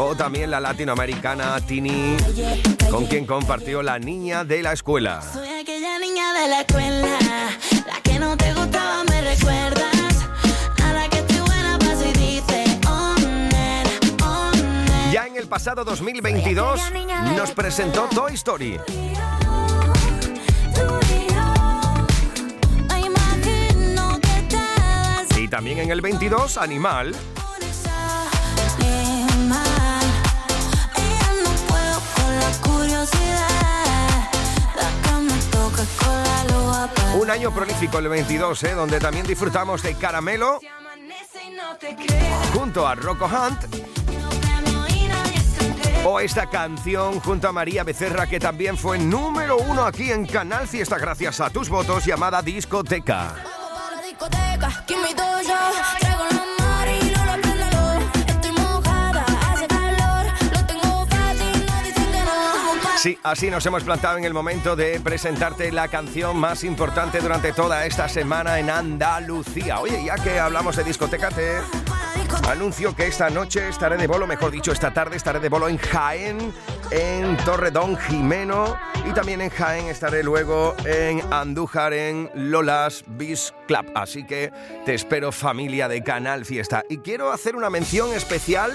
O 0.00 0.14
también 0.14 0.48
la 0.48 0.60
latinoamericana 0.60 1.60
Tini, 1.60 2.16
con 2.88 3.06
quien 3.06 3.26
compartió 3.26 3.82
La 3.82 3.98
Niña 3.98 4.44
de 4.44 4.62
la 4.62 4.72
Escuela. 4.72 5.20
Soy 5.20 5.48
aquella 5.48 5.98
niña 5.98 6.32
de 6.34 6.48
la 6.48 6.60
escuela. 6.60 7.18
La 7.84 8.00
que 8.04 8.16
no 8.20 8.36
te 8.36 8.54
gustaba, 8.54 9.02
me 9.02 9.20
recuerdas. 9.22 10.24
A 10.84 10.92
la 10.92 11.08
que 11.08 11.18
estoy 11.18 11.40
buena 11.40 11.78
paso 11.80 12.04
y 12.06 12.12
dice. 12.12 12.78
Oh, 12.86 13.16
nena, 13.18 13.90
oh, 14.22 14.52
nena. 14.54 15.12
Ya 15.12 15.26
en 15.26 15.36
el 15.36 15.48
pasado 15.48 15.84
2022 15.84 16.80
nos 17.36 17.50
presentó 17.50 18.04
Toy 18.04 18.34
Story. 18.34 18.78
Y 25.36 25.48
también 25.48 25.78
en 25.78 25.90
el 25.90 26.00
22 26.00 26.56
Animal. 26.56 27.16
Un 37.14 37.30
año 37.30 37.52
prolífico 37.52 37.98
el 37.98 38.08
22, 38.08 38.62
¿eh? 38.64 38.74
donde 38.74 39.00
también 39.00 39.26
disfrutamos 39.26 39.82
de 39.82 39.94
Caramelo 39.94 40.60
junto 42.54 42.86
a 42.86 42.94
Rocco 42.94 43.26
Hunt. 43.26 43.88
O 46.04 46.20
esta 46.20 46.48
canción 46.48 47.20
junto 47.20 47.48
a 47.48 47.52
María 47.52 47.84
Becerra 47.84 48.26
que 48.26 48.38
también 48.38 48.78
fue 48.78 48.98
número 48.98 49.58
uno 49.58 49.84
aquí 49.84 50.10
en 50.10 50.26
Canal 50.26 50.66
Fiesta 50.68 50.96
gracias 50.96 51.40
a 51.40 51.50
tus 51.50 51.68
votos 51.68 52.04
llamada 52.04 52.40
Discoteca. 52.40 53.34
Sí, 62.98 63.16
así 63.22 63.48
nos 63.48 63.64
hemos 63.64 63.84
plantado 63.84 64.18
en 64.18 64.24
el 64.24 64.34
momento 64.34 64.74
de 64.74 64.98
presentarte 64.98 65.70
la 65.70 65.86
canción 65.86 66.36
más 66.36 66.64
importante 66.64 67.20
durante 67.20 67.52
toda 67.52 67.86
esta 67.86 68.08
semana 68.08 68.58
en 68.58 68.70
Andalucía. 68.70 69.78
Oye, 69.78 70.04
ya 70.04 70.16
que 70.16 70.40
hablamos 70.40 70.74
de 70.74 70.82
discoteca, 70.82 71.28
te 71.28 71.58
Anuncio 72.48 72.96
que 72.96 73.06
esta 73.06 73.30
noche 73.30 73.68
estaré 73.68 73.96
de 73.98 74.06
bolo, 74.06 74.26
mejor 74.26 74.50
dicho, 74.50 74.72
esta 74.72 74.92
tarde 74.92 75.16
estaré 75.16 75.38
de 75.38 75.48
bolo 75.48 75.68
en 75.68 75.76
Jaén, 75.78 76.52
en 76.90 77.36
Torredón 77.38 77.96
Jimeno 77.96 78.76
y 79.08 79.12
también 79.12 79.42
en 79.42 79.50
Jaén 79.50 79.86
estaré 79.86 80.22
luego 80.22 80.74
en 80.84 81.22
Andújar, 81.32 81.92
en 81.92 82.30
Lolas 82.34 83.04
Beach 83.06 83.52
Club. 83.66 83.86
Así 83.94 84.24
que 84.24 84.50
te 84.84 84.94
espero 84.94 85.30
familia 85.30 85.88
de 85.88 86.02
Canal 86.02 86.44
Fiesta. 86.44 86.82
Y 86.88 86.98
quiero 86.98 87.30
hacer 87.30 87.54
una 87.54 87.70
mención 87.70 88.12
especial 88.12 88.72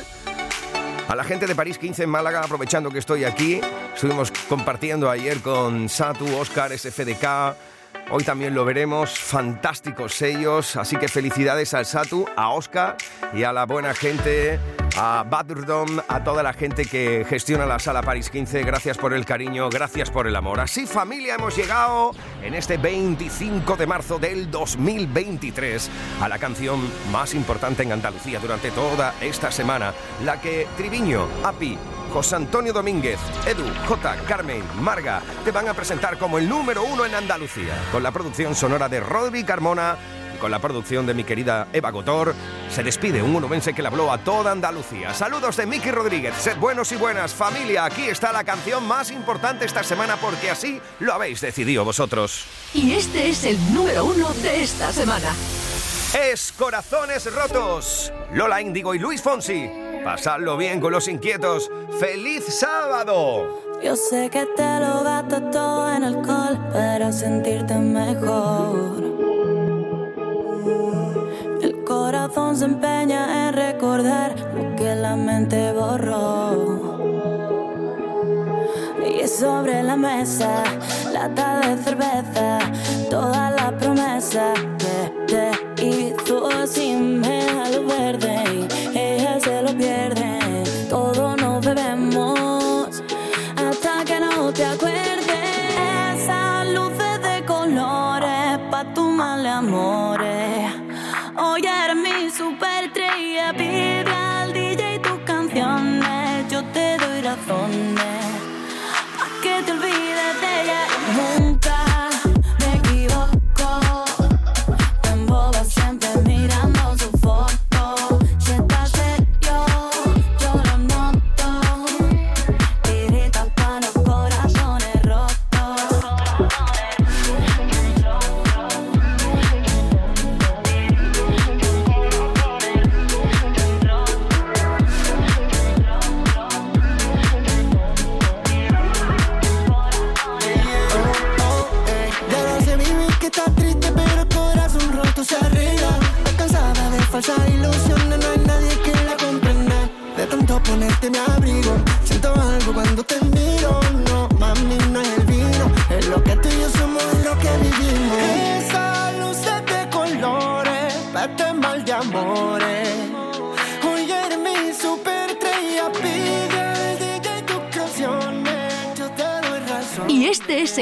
a 1.08 1.16
la 1.16 1.24
gente 1.24 1.48
de 1.48 1.56
París 1.56 1.78
15 1.78 2.04
en 2.04 2.10
Málaga, 2.10 2.42
aprovechando 2.42 2.90
que 2.90 3.00
estoy 3.00 3.24
aquí. 3.24 3.62
Estuvimos 3.94 4.32
compartiendo 4.50 5.10
ayer 5.10 5.40
con 5.40 5.90
Satu, 5.90 6.26
Oscar, 6.38 6.78
SFDK. 6.78 7.56
Hoy 8.12 8.24
también 8.24 8.54
lo 8.54 8.66
veremos, 8.66 9.18
fantásticos 9.18 10.14
sellos, 10.14 10.76
así 10.76 10.98
que 10.98 11.08
felicidades 11.08 11.74
al 11.74 11.86
Satu, 11.86 12.28
a 12.36 12.50
Oscar 12.50 12.98
y 13.34 13.44
a 13.44 13.54
la 13.54 13.66
buena 13.66 13.94
gente, 13.94 14.60
a 14.98 15.24
Badurdom, 15.24 16.00
a 16.08 16.24
toda 16.24 16.44
la 16.44 16.54
gente 16.54 16.86
que 16.86 17.26
gestiona 17.28 17.66
la 17.66 17.80
sala 17.80 18.02
París 18.02 18.30
15. 18.30 18.64
Gracias 18.64 18.98
por 18.98 19.14
el 19.14 19.26
cariño, 19.26 19.70
gracias 19.70 20.12
por 20.12 20.28
el 20.28 20.36
amor. 20.36 20.60
Así 20.60 20.86
familia, 20.86 21.36
hemos 21.36 21.56
llegado 21.56 22.12
en 22.42 22.54
este 22.54 22.78
25 22.78 23.76
de 23.76 23.88
marzo 23.88 24.20
del 24.20 24.52
2023 24.52 25.90
a 26.22 26.30
la 26.30 26.38
canción 26.40 26.82
más 27.12 27.34
importante 27.34 27.84
en 27.84 27.92
Andalucía 27.92 28.40
durante 28.40 28.72
toda 28.72 29.14
esta 29.22 29.52
semana, 29.52 29.94
la 30.24 30.40
que 30.40 30.68
Triviño, 30.78 31.28
Api, 31.44 31.78
José 32.12 32.36
Antonio 32.36 32.74
Domínguez, 32.74 33.20
Edu, 33.48 33.66
J, 33.88 34.16
Carmen, 34.28 34.64
Marga 34.82 35.22
te 35.44 35.52
van 35.52 35.68
a 35.68 35.74
presentar 35.74 36.18
como 36.18 36.38
el 36.38 36.48
número 36.48 36.84
uno 36.84 37.06
en 37.06 37.16
Andalucía, 37.16 37.76
con 37.92 38.04
la 38.04 38.12
producción 38.12 38.54
sonora 38.54 38.88
de 38.88 39.00
Rodri 39.00 39.44
Carmona 39.44 39.98
con 40.44 40.52
la 40.52 40.60
producción 40.60 41.06
de 41.06 41.14
mi 41.14 41.24
querida 41.24 41.70
Eva 41.72 41.90
Gotor. 41.90 42.36
Se 42.70 42.84
despide 42.84 43.24
un 43.24 43.34
unubense 43.34 43.74
que 43.74 43.82
le 43.82 43.88
habló 43.88 44.12
a 44.12 44.18
toda 44.18 44.52
Andalucía. 44.52 45.14
Saludos 45.14 45.56
de 45.56 45.66
Miki 45.66 45.90
Rodríguez, 45.90 46.36
sed 46.38 46.58
buenos 46.58 46.92
y 46.92 46.98
buenas, 46.98 47.34
familia. 47.34 47.86
Aquí 47.86 48.04
está 48.10 48.34
la 48.34 48.44
canción 48.44 48.86
más 48.86 49.10
importante 49.10 49.64
esta 49.64 49.84
semana 49.84 50.18
porque 50.18 50.50
así 50.50 50.82
lo 51.00 51.14
habéis 51.14 51.40
decidido 51.40 51.86
vosotros. 51.86 52.44
Y 52.74 52.92
este 52.92 53.30
es 53.30 53.46
el 53.46 53.74
número 53.74 54.04
uno 54.04 54.34
de 54.42 54.64
esta 54.64 54.92
semana. 54.92 55.30
Es 56.14 56.52
Corazones 56.52 57.34
Rotos. 57.34 58.12
Lola 58.34 58.62
Índigo 58.62 58.94
y 58.94 59.00
Luis 59.00 59.22
Fonsi. 59.22 59.70
Pasadlo 60.04 60.58
bien 60.58 60.82
con 60.82 60.92
los 60.92 61.08
inquietos. 61.08 61.72
¡Feliz 62.02 62.44
sábado! 62.60 63.80
Yo 63.82 63.96
sé 63.96 64.30
que 64.30 64.46
te 64.58 64.80
lo 64.82 65.04
gastas 65.06 65.52
todo 65.52 65.90
en 65.90 66.04
alcohol 66.04 66.60
para 66.74 67.14
sentirte 67.14 67.76
mejor. 67.76 69.13
El 71.62 71.84
corazón 71.84 72.56
se 72.56 72.66
empeña 72.66 73.48
en 73.48 73.54
recordar 73.54 74.36
lo 74.56 74.76
que 74.76 74.96
la 74.96 75.16
mente 75.16 75.72
borró. 75.74 76.94
Y 79.06 79.28
sobre 79.28 79.84
la 79.84 79.96
mesa, 79.96 80.64
lata 81.12 81.60
de 81.62 81.78
cerveza, 81.84 82.60
toda 83.10 83.52
la 83.52 83.78
promesa 83.78 84.54
que 84.78 85.12
te 85.28 85.86
hizo 85.86 86.68
sin 86.68 87.20
me 87.20 87.42
a 87.62 87.70
lo 87.70 87.86
verde. 87.86 88.33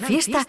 Fiesta 0.00 0.45